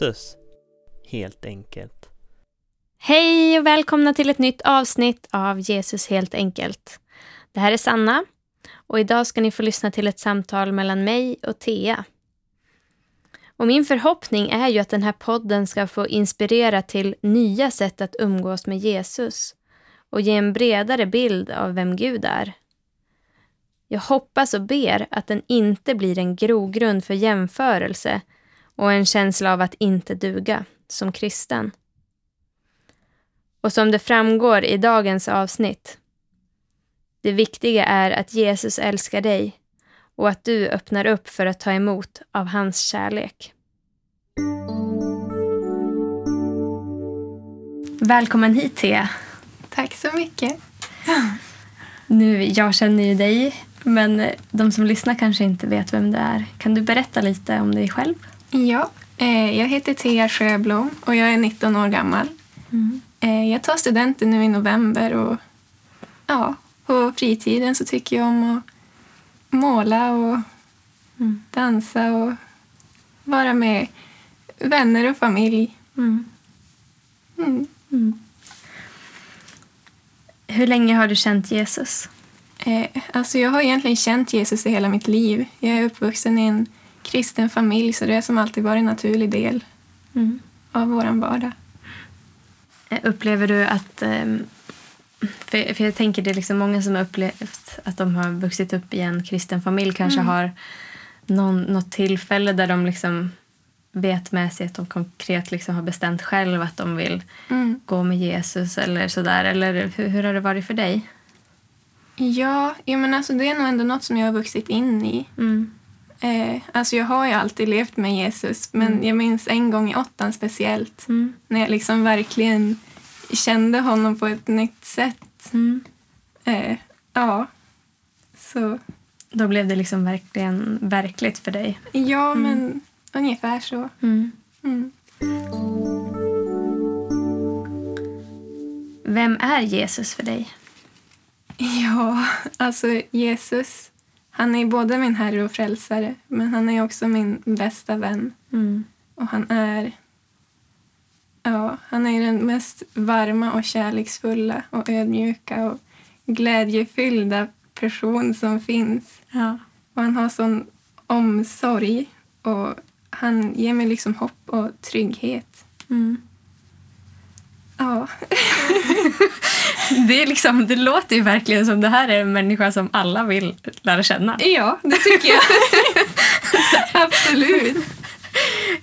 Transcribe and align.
Jesus, 0.00 0.36
helt 1.04 1.44
enkelt. 1.44 2.08
Hej 2.98 3.58
och 3.58 3.66
välkomna 3.66 4.14
till 4.14 4.30
ett 4.30 4.38
nytt 4.38 4.62
avsnitt 4.62 5.28
av 5.30 5.60
Jesus 5.60 6.08
helt 6.08 6.34
enkelt. 6.34 7.00
Det 7.52 7.60
här 7.60 7.72
är 7.72 7.76
Sanna 7.76 8.24
och 8.86 9.00
idag 9.00 9.26
ska 9.26 9.40
ni 9.40 9.50
få 9.50 9.62
lyssna 9.62 9.90
till 9.90 10.06
ett 10.06 10.18
samtal 10.18 10.72
mellan 10.72 11.04
mig 11.04 11.36
och 11.42 11.58
Thea. 11.58 12.04
Och 13.56 13.66
min 13.66 13.84
förhoppning 13.84 14.50
är 14.50 14.68
ju 14.68 14.78
att 14.78 14.88
den 14.88 15.02
här 15.02 15.12
podden 15.12 15.66
ska 15.66 15.86
få 15.86 16.06
inspirera 16.06 16.82
till 16.82 17.14
nya 17.22 17.70
sätt 17.70 18.00
att 18.00 18.16
umgås 18.18 18.66
med 18.66 18.78
Jesus 18.78 19.54
och 20.10 20.20
ge 20.20 20.32
en 20.32 20.52
bredare 20.52 21.06
bild 21.06 21.50
av 21.50 21.74
vem 21.74 21.96
Gud 21.96 22.24
är. 22.24 22.52
Jag 23.88 24.00
hoppas 24.00 24.54
och 24.54 24.62
ber 24.62 25.06
att 25.10 25.26
den 25.26 25.42
inte 25.46 25.94
blir 25.94 26.18
en 26.18 26.36
grogrund 26.36 27.04
för 27.04 27.14
jämförelse 27.14 28.20
och 28.78 28.92
en 28.92 29.06
känsla 29.06 29.52
av 29.52 29.60
att 29.60 29.74
inte 29.78 30.14
duga 30.14 30.64
som 30.88 31.12
kristen. 31.12 31.70
Och 33.60 33.72
som 33.72 33.90
det 33.90 33.98
framgår 33.98 34.64
i 34.64 34.76
dagens 34.76 35.28
avsnitt. 35.28 35.98
Det 37.20 37.32
viktiga 37.32 37.84
är 37.84 38.10
att 38.10 38.34
Jesus 38.34 38.78
älskar 38.78 39.20
dig 39.20 39.60
och 40.16 40.28
att 40.28 40.44
du 40.44 40.68
öppnar 40.68 41.06
upp 41.06 41.28
för 41.28 41.46
att 41.46 41.60
ta 41.60 41.72
emot 41.72 42.22
av 42.32 42.46
hans 42.46 42.80
kärlek. 42.80 43.54
Välkommen 48.00 48.54
hit, 48.54 48.76
Thea. 48.76 49.08
Tack 49.68 49.94
så 49.94 50.12
mycket. 50.12 50.60
Nu, 52.06 52.44
jag 52.44 52.74
känner 52.74 53.04
ju 53.04 53.14
dig, 53.14 53.54
men 53.82 54.30
de 54.50 54.72
som 54.72 54.84
lyssnar 54.84 55.14
kanske 55.14 55.44
inte 55.44 55.66
vet 55.66 55.92
vem 55.92 56.12
du 56.12 56.18
är. 56.18 56.46
Kan 56.58 56.74
du 56.74 56.82
berätta 56.82 57.20
lite 57.20 57.60
om 57.60 57.74
dig 57.74 57.88
själv? 57.88 58.14
Ja, 58.50 58.90
eh, 59.16 59.58
jag 59.58 59.68
heter 59.68 59.94
Thea 59.94 60.28
Sjöblom 60.28 60.90
och 61.00 61.14
jag 61.16 61.30
är 61.32 61.36
19 61.36 61.76
år 61.76 61.88
gammal. 61.88 62.28
Mm. 62.72 63.00
Eh, 63.20 63.50
jag 63.50 63.62
tar 63.62 63.76
studenten 63.76 64.30
nu 64.30 64.44
i 64.44 64.48
november 64.48 65.12
och 65.14 65.36
ja, 66.26 66.54
på 66.86 67.12
fritiden 67.16 67.74
så 67.74 67.84
tycker 67.84 68.16
jag 68.16 68.26
om 68.26 68.56
att 68.56 68.64
måla 69.50 70.10
och 70.12 70.38
Mm. 71.20 71.42
dansa 71.50 72.12
och 72.12 72.32
vara 73.24 73.54
med 73.54 73.86
vänner 74.58 75.10
och 75.10 75.16
familj. 75.16 75.76
Mm. 75.96 76.24
Mm. 77.38 77.66
Mm. 77.92 78.18
Hur 80.46 80.66
länge 80.66 80.94
har 80.94 81.08
du 81.08 81.16
känt 81.16 81.50
Jesus? 81.50 82.08
Eh, 82.58 82.86
alltså 83.12 83.38
jag 83.38 83.50
har 83.50 83.60
egentligen 83.60 83.96
känt 83.96 84.32
Jesus 84.32 84.66
i 84.66 84.70
hela 84.70 84.88
mitt 84.88 85.08
liv. 85.08 85.46
Jag 85.60 85.78
är 85.78 85.84
uppvuxen 85.84 86.38
i 86.38 86.46
en 86.46 86.66
kristen 87.10 87.50
familj 87.50 87.92
så 87.92 88.06
det 88.06 88.14
har 88.14 88.20
som 88.22 88.38
alltid 88.38 88.64
varit 88.64 88.78
en 88.80 88.86
naturlig 88.86 89.30
del 89.30 89.64
Mm. 90.14 90.40
av 90.72 90.88
vår 90.88 91.20
vardag. 91.20 91.52
Eh, 92.88 92.98
Upplever 93.02 93.46
du 93.48 93.64
att... 93.66 94.02
ehm, 94.02 94.44
För, 95.20 95.82
jag 95.82 95.94
tänker 95.94 96.22
det 96.22 96.30
är 96.30 96.34
liksom 96.34 96.58
många 96.58 96.82
som 96.82 96.94
har 96.94 97.02
upplevt 97.02 97.78
att 97.84 97.96
de 97.96 98.14
har 98.14 98.30
vuxit 98.30 98.72
upp 98.72 98.94
i 98.94 99.00
en 99.00 99.22
kristen 99.24 99.62
familj 99.62 99.92
kanske 99.94 100.20
Mm. 100.20 100.26
har 100.28 100.50
någon, 101.26 101.62
något 101.62 101.90
tillfälle 101.92 102.52
där 102.52 102.66
de 102.66 102.86
liksom 102.86 103.30
vet 103.92 104.32
med 104.32 104.52
sig 104.52 104.66
att 104.66 104.74
de 104.74 104.86
konkret 104.86 105.50
liksom 105.50 105.74
har 105.74 105.82
bestämt 105.82 106.22
själv 106.22 106.62
att 106.62 106.76
de 106.76 106.96
vill 106.96 107.22
Mm. 107.50 107.80
gå 107.86 108.02
med 108.02 108.18
Jesus 108.18 108.78
eller 108.78 109.08
sådär. 109.08 109.44
Eller 109.44 109.86
hur, 109.96 110.08
hur 110.08 110.22
har 110.22 110.32
det 110.34 110.40
varit 110.40 110.66
för 110.66 110.74
dig? 110.74 111.08
Ja, 112.16 112.74
ja 112.84 112.96
men 112.98 113.14
alltså 113.14 113.32
det 113.32 113.48
är 113.48 113.58
nog 113.58 113.68
ändå 113.68 113.84
något 113.84 114.02
som 114.04 114.16
jag 114.16 114.26
har 114.26 114.32
vuxit 114.32 114.68
in 114.68 115.04
i. 115.04 115.26
Mm. 115.38 115.70
Eh, 116.20 116.60
alltså 116.72 116.96
jag 116.96 117.04
har 117.04 117.26
ju 117.26 117.32
alltid 117.32 117.68
levt 117.68 117.96
med 117.96 118.16
Jesus, 118.16 118.72
men 118.72 118.92
Mm. 118.92 119.04
jag 119.04 119.16
minns 119.16 119.48
en 119.48 119.70
gång 119.70 119.90
i 119.90 119.94
åttan 119.96 120.32
speciellt 120.32 121.08
Mm. 121.08 121.32
när 121.48 121.60
jag 121.60 121.70
liksom 121.70 122.04
verkligen 122.04 122.80
kände 123.32 123.80
honom 123.80 124.18
på 124.18 124.26
ett 124.26 124.48
nytt 124.48 124.84
sätt. 124.84 125.50
Mm. 125.52 125.84
Eh, 126.44 126.76
ja, 127.12 127.46
så 128.38 128.78
Då 129.30 129.48
blev 129.48 129.68
det 129.68 129.76
liksom 129.76 130.04
verkligen 130.04 130.78
verkligt 130.82 131.38
för 131.38 131.50
dig. 131.50 131.78
ja, 131.92 132.32
Mm. 132.32 132.42
men 132.42 132.80
ungefär 133.12 133.60
så. 133.60 133.88
Mm. 134.02 134.32
Mm. 134.62 134.92
Vem 139.04 139.36
är 139.40 139.60
Jesus 139.60 140.14
för 140.14 140.22
dig? 140.22 140.48
Ja, 141.56 142.26
alltså 142.56 143.02
Jesus, 143.10 143.90
han 144.38 144.54
är 144.54 144.66
både 144.66 144.98
min 144.98 145.14
herre 145.14 145.44
och 145.44 145.52
frälsare, 145.52 146.14
men 146.26 146.48
han 146.48 146.68
är 146.68 146.84
också 146.84 147.08
min 147.08 147.42
bästa 147.44 147.96
vän. 147.96 148.32
Mm. 148.52 148.84
Och 149.14 149.26
han 149.26 149.50
är 149.50 149.92
ja, 151.42 151.76
han 151.88 152.06
är 152.06 152.20
den 152.20 152.46
mest 152.46 152.82
varma 152.94 153.52
och 153.52 153.64
kärleksfulla 153.64 154.62
och 154.70 154.88
ödmjuka 154.88 155.64
och 155.70 155.78
glädjefyllda 156.26 157.46
person 157.74 158.34
som 158.34 158.60
finns. 158.60 159.20
Ja. 159.30 159.58
Och 159.94 160.02
han 160.02 160.16
har 160.16 160.28
sån 160.28 160.66
omsorg 161.06 162.06
och 162.42 162.74
han 163.10 163.54
ger 163.54 163.74
mig 163.74 163.86
liksom 163.86 164.14
hopp 164.14 164.42
och 164.46 164.80
trygghet. 164.80 165.64
Mm. 165.90 166.16
Ja, 167.78 168.08
Det, 170.08 170.22
är 170.22 170.26
liksom, 170.26 170.66
det 170.66 170.76
låter 170.76 171.16
ju 171.16 171.22
verkligen 171.22 171.66
som 171.66 171.80
det 171.80 171.88
här 171.88 172.08
är 172.08 172.20
en 172.20 172.32
människa 172.32 172.72
som 172.72 172.88
alla 172.92 173.24
vill 173.24 173.54
lära 173.82 174.02
känna. 174.02 174.36
ja 174.40 174.78
det 174.82 174.96
tycker 174.96 175.28
jag. 175.28 175.42
Absolut. 177.02 177.76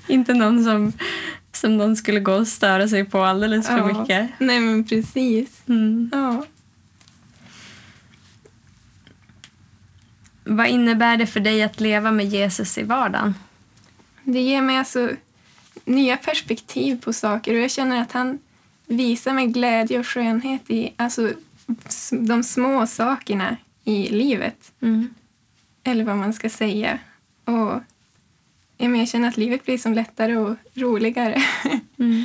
Inte 0.07 0.33
någon 0.33 0.63
som, 0.63 0.93
som 1.51 1.77
någon 1.77 1.95
skulle 1.95 2.19
gå 2.19 2.33
och 2.33 2.47
störa 2.47 2.87
sig 2.87 3.05
på 3.05 3.23
alldeles 3.23 3.67
för 3.67 3.77
Ja. 3.77 3.85
mycket. 4.01 4.29
Nej, 4.37 4.59
men 4.59 4.87
precis. 4.87 5.49
Mm. 5.67 6.09
Ja. 6.13 6.45
Vad 10.43 10.67
innebär 10.67 11.17
det 11.17 11.27
för 11.27 11.39
dig 11.39 11.63
att 11.63 11.79
leva 11.79 12.11
med 12.11 12.25
Jesus 12.25 12.77
i 12.77 12.83
vardagen? 12.83 13.35
Det 14.23 14.39
ger 14.41 14.61
mig 14.61 14.77
alltså 14.77 15.09
nya 15.85 16.17
perspektiv 16.17 17.01
på 17.01 17.13
saker 17.13 17.53
och 17.53 17.59
jag 17.59 17.71
känner 17.71 18.01
att 18.01 18.11
han 18.11 18.39
visar 18.85 19.33
mig 19.33 19.47
glädje 19.47 19.99
och 19.99 20.07
skönhet 20.07 20.69
i 20.69 20.93
alltså, 20.95 21.33
de 22.11 22.43
små 22.43 22.87
sakerna 22.87 23.57
i 23.83 24.09
livet. 24.09 24.71
Mm. 24.81 25.13
Eller 25.83 26.03
vad 26.03 26.17
man 26.17 26.33
ska 26.33 26.49
säga. 26.49 26.99
Och 27.45 27.81
jag 28.77 29.07
känner 29.07 29.27
att 29.27 29.37
livet 29.37 29.65
blir 29.65 29.77
som 29.77 29.93
lättare 29.93 30.37
och 30.37 30.55
roligare. 30.73 31.43
Mm. 31.97 32.23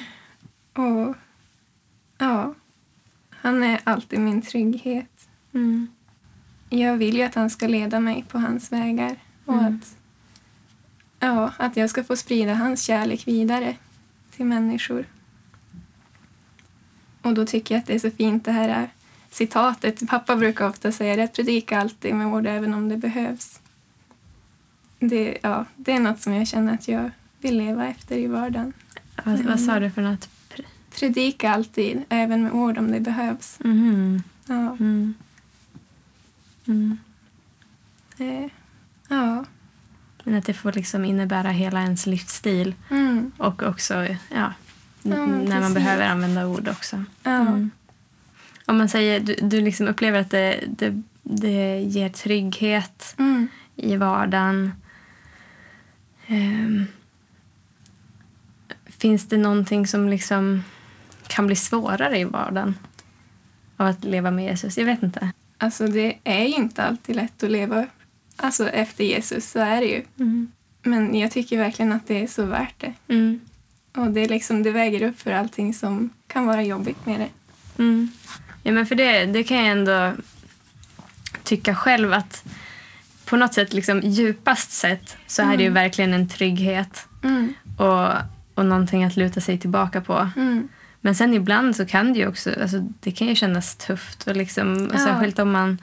och 0.72 1.16
ja, 2.18 2.54
han 3.30 3.62
är 3.62 3.80
alltid 3.84 4.20
min 4.20 4.42
trygghet. 4.42 5.28
Mm. 5.54 5.86
Jag 6.70 6.96
vill 6.96 7.16
ju 7.16 7.22
att 7.22 7.34
han 7.34 7.50
ska 7.50 7.66
leda 7.66 8.00
mig 8.00 8.24
på 8.28 8.38
hans 8.38 8.72
vägar 8.72 9.16
och 9.44 9.54
Mm. 9.54 9.66
att, 9.66 9.96
ja, 11.20 11.52
att 11.56 11.76
jag 11.76 11.90
ska 11.90 12.04
få 12.04 12.16
sprida 12.16 12.54
hans 12.54 12.82
kärlek 12.82 13.28
vidare 13.28 13.76
till 14.36 14.44
människor. 14.46 15.04
Och 17.30 17.36
då 17.36 17.46
tycker 17.46 17.74
jag 17.74 17.80
att 17.80 17.86
det 17.86 17.94
är 17.94 17.98
så 17.98 18.10
fint 18.10 18.44
det 18.44 18.52
här 18.52 18.88
citatet. 19.30 20.08
Pappa 20.08 20.36
brukar 20.36 20.68
ofta 20.68 20.92
säga 20.92 21.16
det, 21.16 21.22
att 21.22 21.32
predika 21.32 21.80
alltid 21.80 22.14
med 22.14 22.26
ord 22.26 22.46
även 22.46 22.74
om 22.74 22.88
det 22.88 22.96
behövs. 22.96 23.60
Det, 24.98 25.38
ja, 25.42 25.64
det 25.76 25.92
är 25.92 26.00
något 26.00 26.20
som 26.20 26.34
jag 26.34 26.46
känner 26.48 26.74
att 26.74 26.88
jag 26.88 27.10
vill 27.40 27.58
leva 27.58 27.86
efter 27.88 28.16
i 28.16 28.26
vardagen. 28.26 28.72
Vad, 29.24 29.40
vad 29.40 29.60
sa 29.60 29.80
du 29.80 29.90
för 29.90 30.02
något? 30.02 30.28
Predika 30.98 31.50
alltid, 31.50 32.02
även 32.08 32.42
med 32.42 32.52
ord 32.52 32.78
om 32.78 32.92
det 32.92 33.00
behövs. 33.00 33.58
Mhm. 33.60 34.22
Ja, 34.46 34.76
Mm. 34.80 35.14
Mm. 36.66 36.98
eh, 38.18 38.50
ja. 39.08 39.44
Men 40.24 40.34
att 40.34 40.44
det 40.46 40.54
får 40.54 40.72
liksom 40.72 41.04
innebära 41.04 41.50
hela 41.50 41.82
ens 41.82 42.06
livsstil 42.06 42.74
Mm, 42.90 43.32
och 43.38 43.62
också 43.62 44.06
ja, 44.34 44.52
Ja, 45.02 45.26
när 45.26 45.60
man 45.60 45.74
behöver 45.74 46.04
använda 46.06 46.46
ord 46.46 46.68
också. 46.68 47.04
ja. 47.22 47.40
Mm. 47.40 47.70
Om 48.66 48.78
man 48.78 48.88
säger, 48.88 49.20
du, 49.20 49.34
du 49.42 49.60
liksom 49.60 49.88
upplever 49.88 50.20
att 50.20 50.30
det, 50.30 50.64
det, 50.68 51.02
det 51.22 51.80
ger 51.80 52.08
trygghet 52.08 53.14
Mm. 53.18 53.48
i 53.76 53.96
vardagen. 53.96 54.72
Ehm, 56.26 56.86
finns 58.86 59.28
det 59.28 59.36
någonting 59.36 59.86
som 59.86 60.08
liksom 60.08 60.62
kan 61.26 61.46
bli 61.46 61.56
svårare 61.56 62.18
i 62.18 62.24
vardagen 62.24 62.74
av 63.76 63.86
att 63.86 64.04
leva 64.04 64.30
med 64.30 64.44
Jesus? 64.44 64.78
Jag 64.78 64.84
vet 64.84 65.02
inte. 65.02 65.32
Alltså 65.58 65.86
det 65.86 66.18
är 66.24 66.44
ju 66.44 66.54
inte 66.54 66.82
alltid 66.82 67.16
lätt 67.16 67.42
att 67.42 67.50
leva 67.50 67.86
alltså, 68.36 68.68
efter 68.68 69.04
Jesus, 69.04 69.50
så 69.50 69.58
är 69.58 69.80
det 69.80 69.86
ju. 69.86 70.02
Mm. 70.18 70.52
Men 70.82 71.14
jag 71.18 71.30
tycker 71.30 71.58
verkligen 71.58 71.92
att 71.92 72.06
det 72.06 72.22
är 72.22 72.26
så 72.26 72.44
värt 72.44 72.74
det. 72.80 72.94
Mm. 73.08 73.40
Och 73.96 74.10
det, 74.10 74.20
är 74.20 74.28
liksom, 74.28 74.62
det 74.62 74.70
väger 74.70 75.02
upp 75.08 75.20
för 75.20 75.32
allting 75.32 75.74
som 75.74 76.10
kan 76.26 76.46
vara 76.46 76.62
jobbigt 76.62 77.06
med 77.06 77.20
det. 77.20 77.28
Mm. 77.82 78.08
Ja, 78.62 78.72
men 78.72 78.86
för 78.86 78.94
det, 78.94 79.26
det 79.26 79.44
kan 79.44 79.56
jag 79.56 79.66
ändå 79.66 80.12
tycka 81.42 81.74
själv 81.74 82.12
att 82.12 82.44
på 83.24 83.36
något 83.36 83.54
sätt, 83.54 83.72
liksom, 83.72 84.00
djupast 84.00 84.70
sett, 84.72 85.16
så 85.26 85.42
är 85.42 85.46
det 85.56 85.62
ju 85.62 85.68
Mm. 85.68 85.74
verkligen 85.74 86.14
en 86.14 86.28
trygghet 86.28 87.06
Mm. 87.22 87.54
och, 87.76 88.08
och 88.54 88.66
någonting 88.66 89.04
att 89.04 89.16
luta 89.16 89.40
sig 89.40 89.58
tillbaka 89.58 90.00
på. 90.00 90.30
Mm. 90.36 90.68
Men 91.00 91.14
sen 91.14 91.34
ibland 91.34 91.76
så 91.76 91.86
kan 91.86 92.12
det 92.12 92.18
ju 92.18 92.26
också, 92.28 92.50
alltså 92.62 92.78
det 93.00 93.12
kan 93.12 93.26
ju 93.26 93.34
kännas 93.34 93.76
tufft 93.76 94.26
och 94.26 94.36
liksom, 94.36 94.90
Ja. 94.92 94.98
särskilt 94.98 95.38
om 95.38 95.50
man 95.50 95.78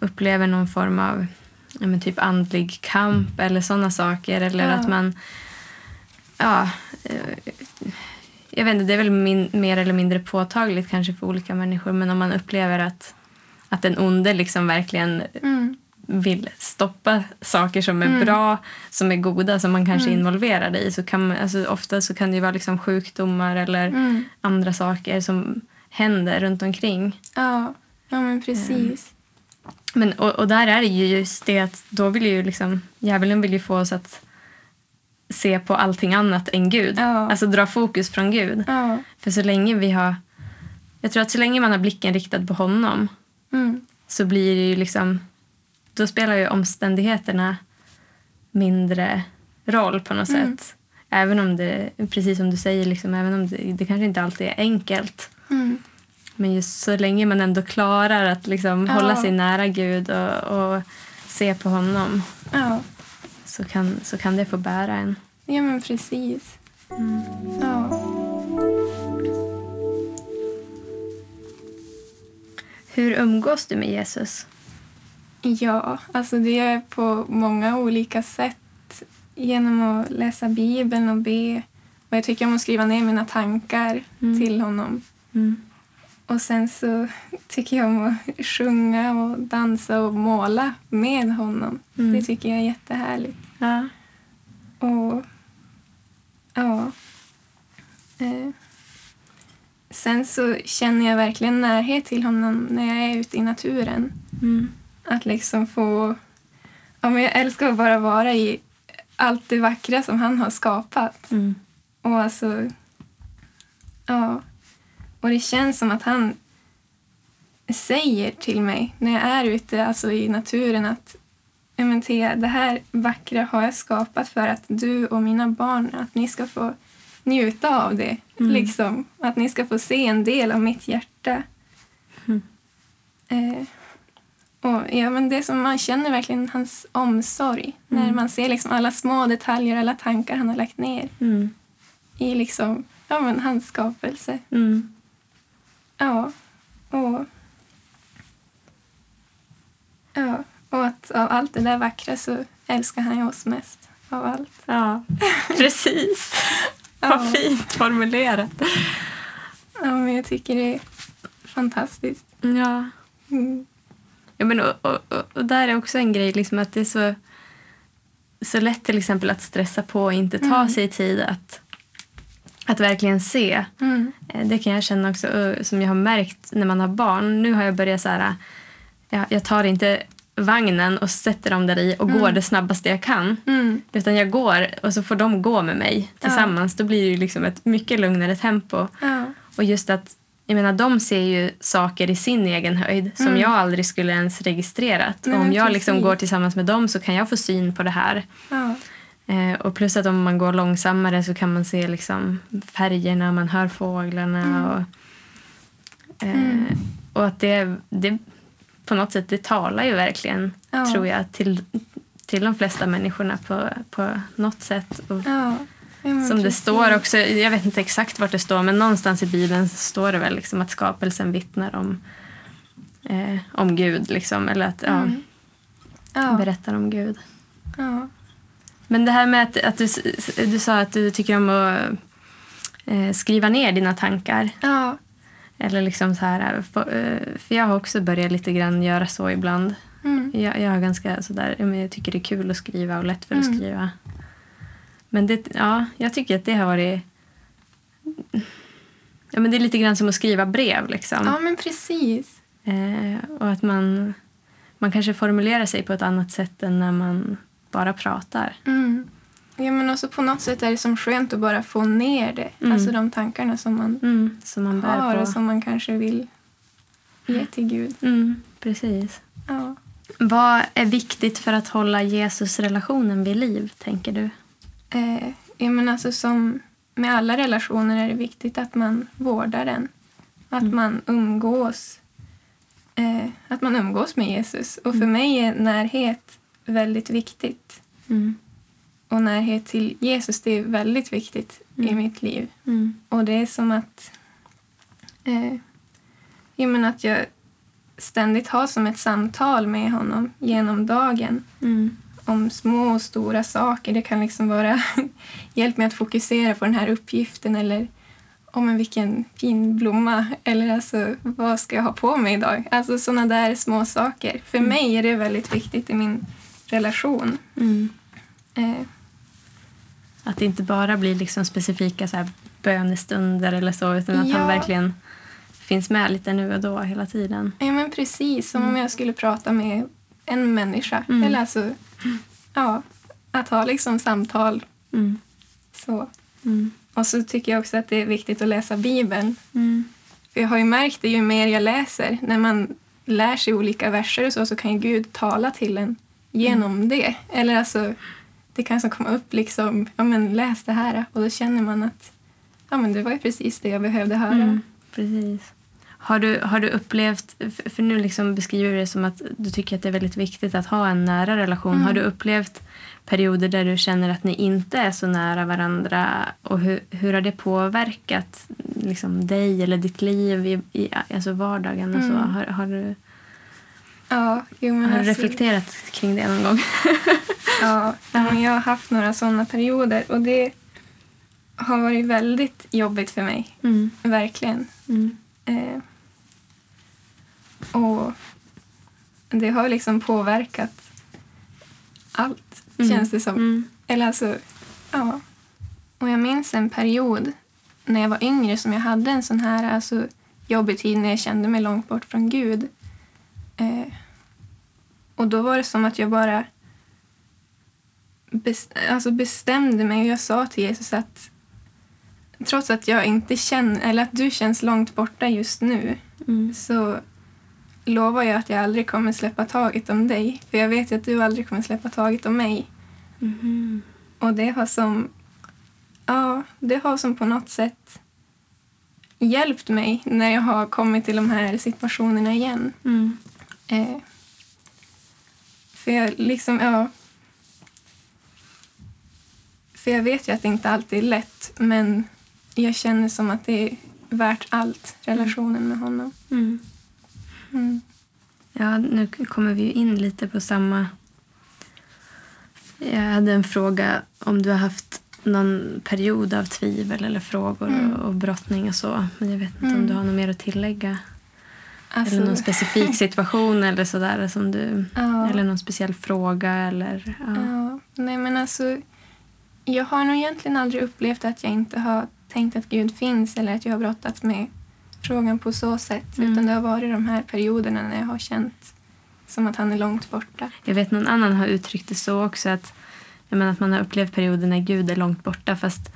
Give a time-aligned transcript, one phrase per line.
[0.00, 1.26] upplever någon form av
[1.80, 4.74] ja, typ andlig kamp eller sådana saker eller Ja.
[4.74, 5.14] att man
[6.38, 6.70] ja,
[7.04, 7.16] eh,
[8.50, 11.92] jag vet inte, det är väl min, mer eller mindre påtagligt kanske för olika människor
[11.92, 13.14] men om man upplever att,
[13.68, 15.76] att den onde liksom verkligen Mm.
[16.06, 18.20] vill stoppa saker som är Mm.
[18.24, 18.58] bra,
[18.90, 20.20] som är goda, som man kanske är Mm.
[20.26, 20.92] involverad i.
[20.92, 24.24] Så kan man, alltså, ofta så kan det ju vara liksom sjukdomar eller Mm.
[24.40, 25.60] andra saker som
[25.90, 27.20] händer runt omkring.
[27.34, 27.74] Ja.
[28.08, 29.10] ja, men precis.
[29.94, 33.40] Men, och, och där är det ju just det att då vill ju liksom, djävulen
[33.40, 34.20] vill ju få oss att
[35.34, 36.94] se på allting annat än Gud.
[36.98, 37.30] Ja.
[37.30, 38.64] Alltså dra fokus från Gud.
[38.66, 38.98] Ja.
[39.18, 40.16] För så länge vi har,
[41.00, 43.08] jag tror att så länge man har blicken riktad på honom
[43.52, 43.80] Mm.
[44.08, 45.20] så blir det ju liksom,
[45.94, 47.56] då spelar ju omständigheterna
[48.50, 49.22] mindre
[49.66, 50.56] roll på något Mm.
[50.56, 50.74] sätt.
[51.10, 54.46] Även om det, precis som du säger, liksom, även om det, det kanske inte alltid
[54.46, 55.30] är enkelt.
[55.50, 55.78] Mm.
[56.36, 58.92] Men just så länge man ändå klarar att liksom Ja.
[58.92, 60.82] hålla sig nära Gud och, och
[61.26, 62.22] se på honom
[63.44, 65.16] så kan, så kan det få bära en.
[65.46, 66.58] Ja, men precis.
[67.60, 68.00] Ja.
[72.94, 74.46] Hur umgås du med Jesus?
[75.42, 78.56] Ja, alltså det jag på många olika sätt.
[79.34, 81.62] Genom att läsa Bibeln och be.
[82.08, 84.40] Och jag tycker om att skriva ner mina tankar Mm.
[84.40, 85.00] till honom.
[85.32, 85.56] Mm.
[86.26, 87.08] Och sen så
[87.48, 91.78] tycker jag om att sjunga och dansa och måla med honom.
[91.98, 92.12] Mm.
[92.12, 93.36] Det tycker jag är jättehärligt.
[93.58, 93.88] Ja.
[94.78, 95.22] Och
[96.54, 96.90] ja.
[98.18, 98.50] Eh.
[99.90, 104.12] Sen så känner jag verkligen närhet till honom när jag är ute i naturen.
[104.42, 104.70] Mm.
[105.04, 106.14] Att liksom få...
[107.00, 108.60] Ja, men jag älskar att bara vara i
[109.16, 111.30] allt det vackra som han har skapat.
[111.30, 111.54] Mm.
[112.02, 112.70] Och alltså...
[114.06, 114.42] Ja.
[115.20, 116.34] Och det känns som att han
[117.68, 121.23] säger till mig när jag är ute alltså i naturen att "Ja,
[121.76, 126.14] men Thea, det här vackra har jag skapat för att du och mina barn, att
[126.14, 126.74] ni ska få
[127.24, 128.16] njuta av det.
[128.40, 128.52] Mm.
[128.52, 129.04] Liksom.
[129.18, 131.42] Att ni ska få se en del av mitt hjärta.
[132.26, 132.42] Mm.
[133.28, 133.66] Eh,
[134.60, 137.72] och ja, men det som man känner verkligen hans omsorg.
[137.88, 138.16] När Mm.
[138.16, 141.50] man ser liksom alla små detaljer, alla tankar han har lagt ner Mm.
[142.18, 144.38] i liksom, ja, men hans skapelse.
[144.50, 144.94] Mm.
[145.98, 146.32] Ja,
[146.90, 147.24] och...
[150.14, 150.44] Ja,
[150.74, 154.50] och att av allt det där vackra så älskar han ju oss mest av allt.
[154.66, 155.04] Ja,
[155.56, 156.34] precis.
[157.00, 157.08] Ja.
[157.08, 158.50] Vad fint formulerat.
[159.82, 160.80] Ja, men jag tycker det är
[161.44, 162.24] fantastiskt.
[162.40, 162.90] Ja.
[163.30, 163.66] Mm.
[164.36, 164.98] Ja, men och, och,
[165.34, 167.14] och, där är också en grej liksom att det är så,
[168.44, 170.68] så lätt till exempel att stressa på och inte ta Mm.
[170.68, 171.60] sig tid att,
[172.66, 173.64] att verkligen se.
[173.80, 174.12] Mm.
[174.28, 177.42] Eh, Det kan jag känna också som jag har märkt när man har barn.
[177.42, 178.34] Nu har jag börjat så här,
[179.10, 180.02] jag, jag tar inte
[180.36, 182.20] vagnen och sätter dem där i och Mm.
[182.20, 183.36] går det snabbaste jag kan.
[183.46, 183.82] Mm.
[183.92, 186.74] Utan jag går och så får de gå med mig tillsammans.
[186.76, 188.88] Då blir det ju liksom ett mycket lugnare tempo.
[189.00, 189.24] Ja.
[189.56, 190.10] Och just att,
[190.46, 193.40] jag menar de ser ju saker i sin egen höjd som Mm.
[193.40, 195.26] jag aldrig skulle ens registrerat.
[195.26, 197.82] Och om men jag liksom går tillsammans med dem så kan jag få syn på
[197.82, 198.22] det här.
[198.50, 198.74] Ja.
[199.26, 202.38] Eh, och plus att om man går långsammare så kan man se liksom
[202.72, 204.42] färgerna, man hör fåglarna.
[204.42, 204.64] Mm.
[204.64, 204.80] Och,
[206.22, 206.64] eh, Mm.
[207.12, 208.18] och att det, det
[208.84, 210.86] på något sätt det talar ju verkligen, Ja.
[210.92, 211.64] tror jag, till,
[212.26, 215.00] till de flesta människorna på, på något sätt.
[215.08, 215.56] Och, Ja.
[216.06, 219.26] Ja, som det står också, jag vet inte exakt vart det står, men någonstans i
[219.26, 222.00] Bibeln står det väl liksom att skapelsen vittnar om,
[223.02, 224.10] eh, om Gud.
[224.10, 225.22] Liksom, eller att Mm.
[226.14, 226.32] Ja.
[226.32, 227.18] berättar om Gud.
[227.78, 228.08] Ja.
[228.86, 229.86] Men det här med att, att du,
[230.46, 231.80] du sa att du tycker om att
[232.86, 234.48] eh, skriva ner dina tankar.
[234.60, 234.98] Ja.
[235.58, 239.30] Eller liksom så här, för, eh, för jag har också börjat lite grann göra så
[239.30, 239.74] ibland.
[240.04, 240.30] Mm.
[240.34, 243.34] Jag, jag har ganska sådär, jag tycker det är kul att skriva och lätt för
[243.34, 243.56] att Mm.
[243.58, 243.90] skriva.
[245.08, 247.00] Men det, ja, jag tycker att det har varit...
[249.30, 250.88] Ja, men det är lite grann som att skriva brev.
[250.88, 251.18] Liksom.
[251.24, 252.40] ja, men precis.
[252.64, 254.14] Eh, och att man,
[254.78, 257.36] man kanske formulerar sig på ett annat sätt än när man
[257.70, 258.52] bara pratar.
[258.66, 259.08] Mm.
[259.56, 262.50] Ja, men också på något sätt är det som skönt att bara få ner det.
[262.60, 262.72] Mm.
[262.72, 265.20] Alltså de tankarna som man Mm, som man har på.
[265.20, 266.26] och som man kanske vill
[267.26, 267.94] ge till Gud.
[268.00, 269.20] Mm, precis.
[269.48, 269.74] Ja.
[270.18, 274.30] Vad är viktigt för att hålla Jesus-relationen vid liv, tänker du?
[274.98, 276.60] Eh, ja, men alltså som
[276.94, 279.88] med alla relationer är det viktigt att man vårdar den.
[280.48, 280.76] Att Mm.
[280.76, 282.00] man umgås
[282.94, 284.76] eh, att man umgås med Jesus.
[284.76, 285.12] Och för Mm.
[285.12, 287.80] mig är närhet väldigt viktigt.
[288.08, 288.34] Mm.
[289.14, 291.96] Och närhet till Jesus det är väldigt viktigt i Mm.
[291.96, 292.48] mitt liv.
[292.66, 292.94] Mm.
[293.08, 294.10] Och det är som att,
[295.24, 295.54] eh,
[296.56, 297.26] jag menar att jag
[297.98, 301.96] ständigt har som ett samtal med honom genom dagen Mm.
[302.24, 303.92] om små och stora saker.
[303.92, 304.82] Det kan liksom vara
[305.54, 307.88] hjälp mig att fokusera på den här uppgiften eller
[308.46, 312.68] om en vilken fin blomma eller alltså vad ska jag ha på mig idag?
[312.70, 314.40] Alltså sådana där små saker.
[314.44, 314.68] För Mm.
[314.70, 316.26] mig är det väldigt viktigt i min
[316.66, 317.38] relation.
[317.56, 317.88] Mm.
[318.54, 318.86] Eh,
[320.24, 322.28] Att det inte bara blir liksom specifika så här
[322.62, 324.36] bönestunder eller så utan att Ja.
[324.38, 324.94] han verkligen
[325.52, 327.52] finns med lite nu och då hela tiden.
[327.58, 329.88] ja men precis, som om jag skulle prata med
[330.26, 331.04] en människa.
[331.08, 331.22] Mm.
[331.22, 331.70] Eller alltså,
[332.54, 332.82] ja,
[333.30, 335.18] att ha liksom samtal Mm.
[335.72, 336.08] så.
[336.44, 336.70] Mm.
[336.94, 339.36] Och så tycker jag också att det är viktigt att läsa Bibeln.
[339.54, 339.84] Mm.
[340.32, 343.90] För jag har ju märkt det ju mer jag läser, när man lär sig olika
[343.90, 345.96] verser och så, så kan ju Gud tala till en
[346.32, 347.14] genom det.
[347.32, 347.94] Eller alltså,
[348.54, 351.04] det kan så komma upp liksom, ja men läs det här.
[351.12, 352.12] Och då känner man att,
[352.70, 354.34] ja men det var ju precis det jag behövde höra.
[354.34, 354.60] Mm.
[354.94, 355.52] Precis.
[355.86, 359.76] Har du, har du upplevt, för nu liksom beskriver du det som att du tycker
[359.76, 361.74] att det är väldigt viktigt att ha en nära relation.
[361.74, 361.86] Mm.
[361.86, 362.62] Har du upplevt
[363.06, 367.20] perioder där du känner att ni inte är så nära varandra och hur, hur har
[367.20, 371.94] det påverkat liksom, dig eller ditt liv i, i alltså vardagen?
[371.94, 372.08] Och så?
[372.08, 372.30] Mm.
[372.30, 372.94] Har, har, du,
[374.08, 376.58] Ja, jo, har du alltså- reflekterat kring det någon gång?
[377.60, 380.52] Ja, men jag har haft några sådana perioder och det
[381.56, 383.56] har varit väldigt jobbigt för mig.
[383.62, 383.90] Mm.
[384.02, 384.68] Verkligen.
[384.88, 385.16] Mm.
[385.44, 385.78] Eh,
[387.80, 388.12] och
[389.28, 390.90] det har liksom påverkat
[392.12, 392.90] allt, Mm.
[392.90, 393.34] känns det som.
[393.34, 393.68] Mm.
[393.86, 394.36] Eller alltså,
[394.90, 395.20] ja.
[395.98, 397.32] Och jag minns en period
[397.84, 400.06] när jag var yngre som jag hade en sån här alltså,
[400.46, 402.68] jobbig tid när jag kände mig långt bort från Gud.
[403.56, 403.92] Eh,
[405.16, 406.44] och då var det som att jag bara
[408.34, 411.30] bes- alltså bestämde mig och jag sa till Jesus att
[412.44, 415.98] trots att jag inte känner, eller att du känns långt borta just nu
[416.28, 416.54] Mm.
[416.54, 416.96] så
[417.84, 420.40] lovar jag att jag aldrig kommer släppa taget om dig.
[420.50, 422.66] För jag vet ju att du aldrig kommer släppa taget om mig.
[423.18, 423.82] Mhm.
[424.18, 425.08] Och det har som,
[426.06, 428.00] ja, det har som på något sätt
[429.18, 432.72] hjälpt mig när jag har kommit till de här situationerna igen.
[432.84, 433.18] Mm.
[433.68, 433.96] Eh,
[435.74, 436.88] för jag liksom, ja.
[439.84, 442.04] För jag vet ju att det inte alltid är lätt, men
[442.54, 443.76] jag känner som att det är
[444.08, 446.12] värt allt, relationen med honom.
[446.30, 446.58] Mm.
[447.52, 447.80] Mm.
[448.52, 450.86] Ja, nu kommer vi ju in lite på samma...
[452.78, 457.92] Jag hade en fråga om du har haft någon period av tvivel eller frågor Mm.
[457.92, 459.06] och, brottning och så.
[459.18, 459.86] Men jag vet inte om Mm.
[459.86, 460.98] du har något mer att tillägga.
[461.88, 464.84] Alltså, eller någon specifik situation eller sådär som du...
[464.94, 465.28] ja.
[465.30, 467.16] Eller någon speciell fråga eller...
[467.26, 467.34] Ja.
[467.36, 468.78] Ja, nej men alltså
[469.64, 473.54] jag har nog egentligen aldrig upplevt att jag inte har tänkt att Gud finns eller
[473.54, 474.46] att jag har brottats med
[475.02, 476.18] frågan på så sätt.
[476.18, 476.32] Mm.
[476.32, 478.74] Utan det har varit de här perioderna när jag har känt
[479.26, 480.50] som att han är långt borta.
[480.64, 482.72] Jag vet någon annan har uttryckt det så också att,
[483.28, 485.90] jag menar, att man har upplevt perioder när Gud är långt borta fast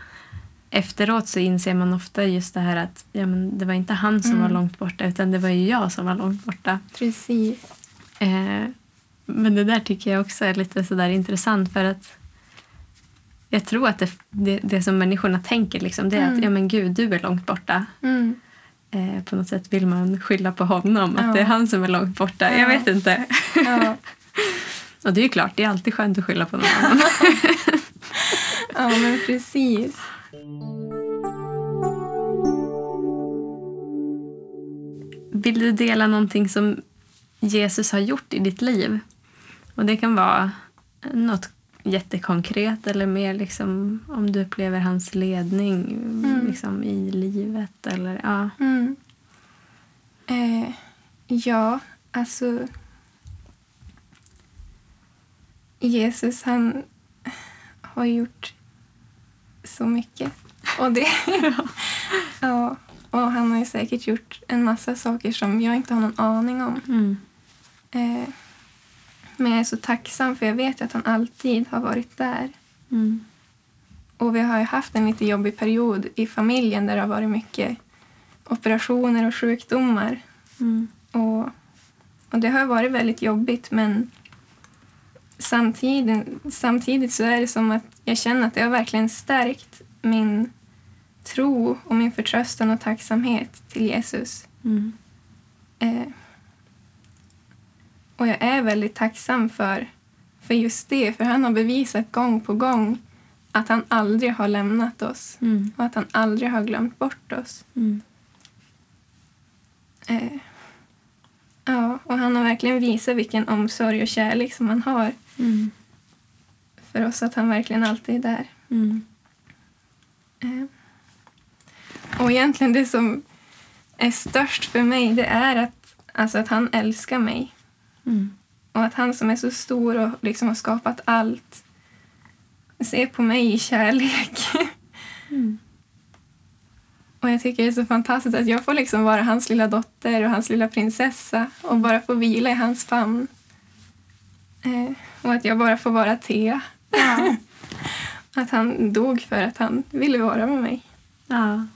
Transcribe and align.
efteråt 0.70 1.28
så 1.28 1.38
inser 1.38 1.74
man 1.74 1.94
ofta 1.94 2.24
just 2.24 2.54
det 2.54 2.60
här 2.60 2.76
att 2.76 3.04
ja, 3.12 3.26
men 3.26 3.58
det 3.58 3.64
var 3.64 3.74
inte 3.74 3.92
han 3.92 4.22
som 4.22 4.30
Mm. 4.30 4.42
var 4.42 4.50
långt 4.50 4.78
borta 4.78 5.04
utan 5.06 5.30
det 5.30 5.38
var 5.38 5.48
ju 5.48 5.66
jag 5.66 5.92
som 5.92 6.06
var 6.06 6.14
långt 6.14 6.44
borta. 6.44 6.78
Precis. 6.98 7.64
Eh, 8.18 8.64
men 9.26 9.54
det 9.54 9.64
där 9.64 9.80
tycker 9.80 10.12
jag 10.12 10.20
också 10.20 10.44
är 10.44 10.54
lite 10.54 10.84
sådär 10.84 11.08
intressant 11.08 11.72
för 11.72 11.84
att 11.84 12.17
jag 13.48 13.64
tror 13.66 13.88
att 13.88 13.98
det, 13.98 14.10
det, 14.30 14.60
det 14.62 14.82
som 14.82 14.98
människorna 14.98 15.40
tänker 15.40 15.80
liksom, 15.80 16.08
det 16.08 16.16
är 16.16 16.22
Mm. 16.22 16.36
att 16.38 16.44
ja, 16.44 16.50
men 16.50 16.68
Gud, 16.68 16.92
du 16.92 17.14
är 17.14 17.20
långt 17.20 17.46
borta. 17.46 17.86
Mm. 18.02 18.34
Eh, 18.90 19.22
på 19.24 19.36
något 19.36 19.48
sätt 19.48 19.72
vill 19.72 19.86
man 19.86 20.20
skylla 20.20 20.52
på 20.52 20.64
honom, 20.64 21.14
Ja. 21.18 21.24
att 21.24 21.34
det 21.34 21.40
är 21.40 21.44
han 21.44 21.66
som 21.68 21.84
är 21.84 21.88
långt 21.88 22.18
borta. 22.18 22.50
Ja. 22.52 22.58
Jag 22.58 22.68
vet 22.68 22.86
inte. 22.88 23.24
Ja. 23.54 23.96
Och 25.04 25.12
det 25.14 25.20
är 25.20 25.22
ju 25.22 25.28
klart, 25.28 25.52
det 25.54 25.64
är 25.64 25.68
alltid 25.68 25.94
skönt 25.94 26.18
att 26.18 26.24
skylla 26.24 26.44
på 26.46 26.56
någon 26.56 26.66
annan. 26.82 27.00
ja, 28.74 28.88
men 28.88 29.18
precis. 29.26 29.96
Vill 35.32 35.58
du 35.58 35.72
dela 35.72 36.06
någonting 36.06 36.48
som 36.48 36.76
Jesus 37.40 37.92
har 37.92 37.98
gjort 37.98 38.34
i 38.34 38.38
ditt 38.38 38.62
liv? 38.62 38.98
Och 39.74 39.84
Det 39.84 39.96
kan 39.96 40.14
vara 40.14 40.50
något 41.12 41.48
jättekonkret 41.82 42.86
eller 42.86 43.06
mer 43.06 43.34
liksom 43.34 44.00
om 44.08 44.32
du 44.32 44.42
upplever 44.42 44.80
hans 44.80 45.14
ledning 45.14 45.84
Mm. 46.24 46.46
liksom, 46.46 46.84
i 46.84 47.10
livet. 47.10 47.86
Eller, 47.86 48.20
ja. 48.22 48.50
Mm. 48.60 48.96
Eh, 50.26 50.70
ja, 51.26 51.78
alltså... 52.10 52.66
Jesus, 55.80 56.42
han 56.42 56.82
har 57.80 58.04
gjort 58.04 58.54
så 59.64 59.86
mycket. 59.86 60.32
Och 60.78 60.92
det... 60.92 61.06
ja, 62.40 62.76
och 63.10 63.20
han 63.20 63.50
har 63.50 63.58
ju 63.58 63.64
säkert 63.64 64.06
gjort 64.06 64.40
en 64.48 64.64
massa 64.64 64.96
saker 64.96 65.32
som 65.32 65.60
jag 65.60 65.76
inte 65.76 65.94
har 65.94 66.00
någon 66.00 66.20
aning 66.20 66.62
om. 66.62 66.80
Mm. 66.88 67.16
Eh, 67.90 68.28
men 69.38 69.52
jag 69.52 69.60
är 69.60 69.64
så 69.64 69.76
tacksam 69.76 70.36
för 70.36 70.46
jag 70.46 70.54
vet 70.54 70.82
att 70.82 70.92
han 70.92 71.04
alltid 71.04 71.64
har 71.70 71.80
varit 71.80 72.16
där. 72.16 72.48
Mm. 72.90 73.24
Och 74.16 74.36
vi 74.36 74.40
har 74.40 74.58
ju 74.58 74.64
haft 74.64 74.94
en 74.94 75.06
lite 75.06 75.24
jobbig 75.24 75.56
period 75.56 76.06
i 76.14 76.26
familjen 76.26 76.86
där 76.86 76.94
det 76.94 77.00
har 77.00 77.08
varit 77.08 77.30
mycket 77.30 77.78
operationer 78.44 79.26
och 79.26 79.34
sjukdomar. 79.34 80.20
Mm. 80.60 80.88
Och, 81.12 81.48
och 82.30 82.38
det 82.38 82.48
har 82.48 82.66
varit 82.66 82.92
väldigt 82.92 83.22
jobbigt 83.22 83.70
men 83.70 84.10
samtidigt, 85.38 86.26
samtidigt 86.50 87.12
så 87.12 87.24
är 87.24 87.40
det 87.40 87.48
som 87.48 87.70
att 87.70 87.84
jag 88.04 88.18
känner 88.18 88.46
att 88.46 88.54
det 88.54 88.62
har 88.62 88.70
verkligen 88.70 89.08
stärkt 89.08 89.82
min 90.02 90.52
tro 91.24 91.78
och 91.84 91.94
min 91.94 92.12
förtröstan 92.12 92.70
och 92.70 92.80
tacksamhet 92.80 93.62
till 93.68 93.86
Jesus. 93.86 94.48
Mm. 94.64 94.92
Eh, 95.78 96.06
och 98.18 98.26
jag 98.28 98.36
är 98.42 98.62
väldigt 98.62 98.94
tacksam 98.94 99.48
för, 99.50 99.86
för 100.40 100.54
just 100.54 100.88
det, 100.88 101.12
för 101.12 101.24
han 101.24 101.44
har 101.44 101.50
bevisat 101.52 102.12
gång 102.12 102.40
på 102.40 102.54
gång 102.54 102.98
att 103.52 103.68
han 103.68 103.84
aldrig 103.88 104.32
har 104.34 104.48
lämnat 104.48 105.02
oss 105.02 105.38
Mm. 105.40 105.72
och 105.76 105.84
att 105.84 105.94
han 105.94 106.06
aldrig 106.12 106.50
har 106.50 106.64
glömt 106.64 106.98
bort 106.98 107.32
oss. 107.32 107.64
Mm. 107.76 108.00
Eh, 110.06 110.32
ja, 111.64 111.98
och 112.04 112.18
han 112.18 112.36
har 112.36 112.44
verkligen 112.44 112.80
visat 112.80 113.16
vilken 113.16 113.48
omsorg 113.48 114.02
och 114.02 114.08
kärlek 114.08 114.54
som 114.54 114.68
han 114.68 114.82
har 114.82 115.12
Mm. 115.38 115.70
för 116.92 117.06
oss, 117.06 117.22
att 117.22 117.34
han 117.34 117.48
verkligen 117.48 117.84
alltid 117.84 118.14
är 118.14 118.18
där. 118.18 118.44
Mm. 118.70 119.06
Eh, 120.40 120.64
och 122.20 122.30
egentligen 122.30 122.72
det 122.72 122.84
som 122.84 123.22
är 123.96 124.10
störst 124.10 124.64
för 124.64 124.82
mig, 124.82 125.14
det 125.14 125.24
är 125.24 125.56
att, 125.56 125.94
alltså 126.12 126.38
att 126.38 126.48
han 126.48 126.68
älskar 126.72 127.18
mig. 127.18 127.54
Mm. 128.08 128.30
Och 128.72 128.84
att 128.84 128.94
han 128.94 129.14
som 129.14 129.30
är 129.30 129.36
så 129.36 129.50
stor 129.50 129.98
och 129.98 130.10
liksom 130.20 130.48
har 130.48 130.54
skapat 130.54 131.00
allt 131.04 131.64
ser 132.80 133.06
på 133.06 133.22
mig 133.22 133.54
i 133.54 133.58
kärlek. 133.58 134.40
Mm. 135.30 135.58
Och 137.20 137.30
jag 137.30 137.42
tycker 137.42 137.62
det 137.62 137.68
är 137.68 137.72
så 137.72 137.86
fantastiskt 137.86 138.36
att 138.36 138.46
jag 138.46 138.64
får 138.64 138.74
liksom 138.74 139.02
vara 139.02 139.22
hans 139.22 139.48
lilla 139.48 139.68
dotter 139.68 140.24
och 140.24 140.30
hans 140.30 140.48
lilla 140.48 140.68
prinsessa 140.68 141.50
och 141.62 141.78
bara 141.78 142.00
få 142.00 142.14
vila 142.14 142.50
i 142.50 142.54
hans 142.54 142.84
famn. 142.84 143.26
Eh, 144.62 144.92
och 145.22 145.34
att 145.34 145.44
jag 145.44 145.58
bara 145.58 145.76
får 145.76 145.90
vara 145.90 146.16
Thea. 146.16 146.60
Ja. 146.90 147.36
Att 148.34 148.50
han 148.50 148.92
dog 148.92 149.20
för 149.20 149.42
att 149.42 149.58
han 149.58 149.82
ville 149.90 150.18
vara 150.18 150.46
med 150.46 150.62
mig. 150.62 150.82
ja. 151.26 151.66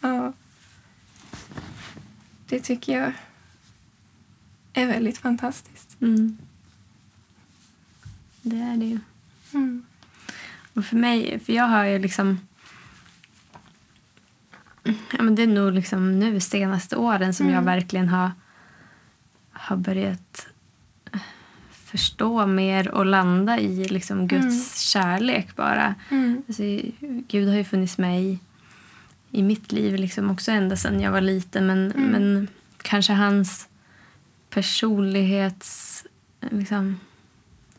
Ja. 0.00 0.32
Det 2.48 2.60
tycker 2.60 3.00
jag 3.00 3.12
är 4.80 4.86
väldigt 4.86 5.18
fantastiskt. 5.18 5.96
Mm. 6.00 6.38
Det 8.42 8.56
är 8.56 8.76
det 8.76 8.84
ju. 8.86 8.98
Mm. 9.54 9.84
Och 10.74 10.84
för 10.84 10.96
mig, 10.96 11.40
för 11.44 11.52
jag 11.52 11.64
har 11.64 11.84
ju 11.84 11.98
liksom... 11.98 12.38
Ja, 14.84 15.22
men 15.22 15.34
det 15.34 15.42
är 15.42 15.46
nog 15.46 15.72
liksom 15.72 16.18
nu 16.18 16.40
senaste 16.40 16.96
åren 16.96 17.34
som 17.34 17.46
jag 17.46 17.52
Mm. 17.52 17.64
verkligen 17.64 18.08
har, 18.08 18.30
har 19.52 19.76
börjat 19.76 20.46
förstå 21.70 22.46
mer 22.46 22.88
och 22.90 23.06
landa 23.06 23.58
i 23.58 23.84
liksom 23.84 24.28
Guds 24.28 24.44
Mm. 24.44 24.64
kärlek 24.76 25.56
bara. 25.56 25.94
Mm. 26.10 26.42
Alltså, 26.48 26.62
Gud 27.28 27.48
har 27.48 27.56
ju 27.56 27.64
funnits 27.64 27.98
med 27.98 28.22
i, 28.22 28.38
i 29.30 29.42
mitt 29.42 29.72
liv 29.72 29.94
liksom 29.96 30.30
också 30.30 30.50
ända 30.52 30.76
sedan 30.76 31.00
jag 31.00 31.10
var 31.12 31.20
liten. 31.20 31.66
Men, 31.66 31.92
Mm. 31.92 32.10
men 32.10 32.48
kanske 32.82 33.12
hans 33.12 33.68
personlighets... 34.50 36.04
Liksom, 36.50 37.00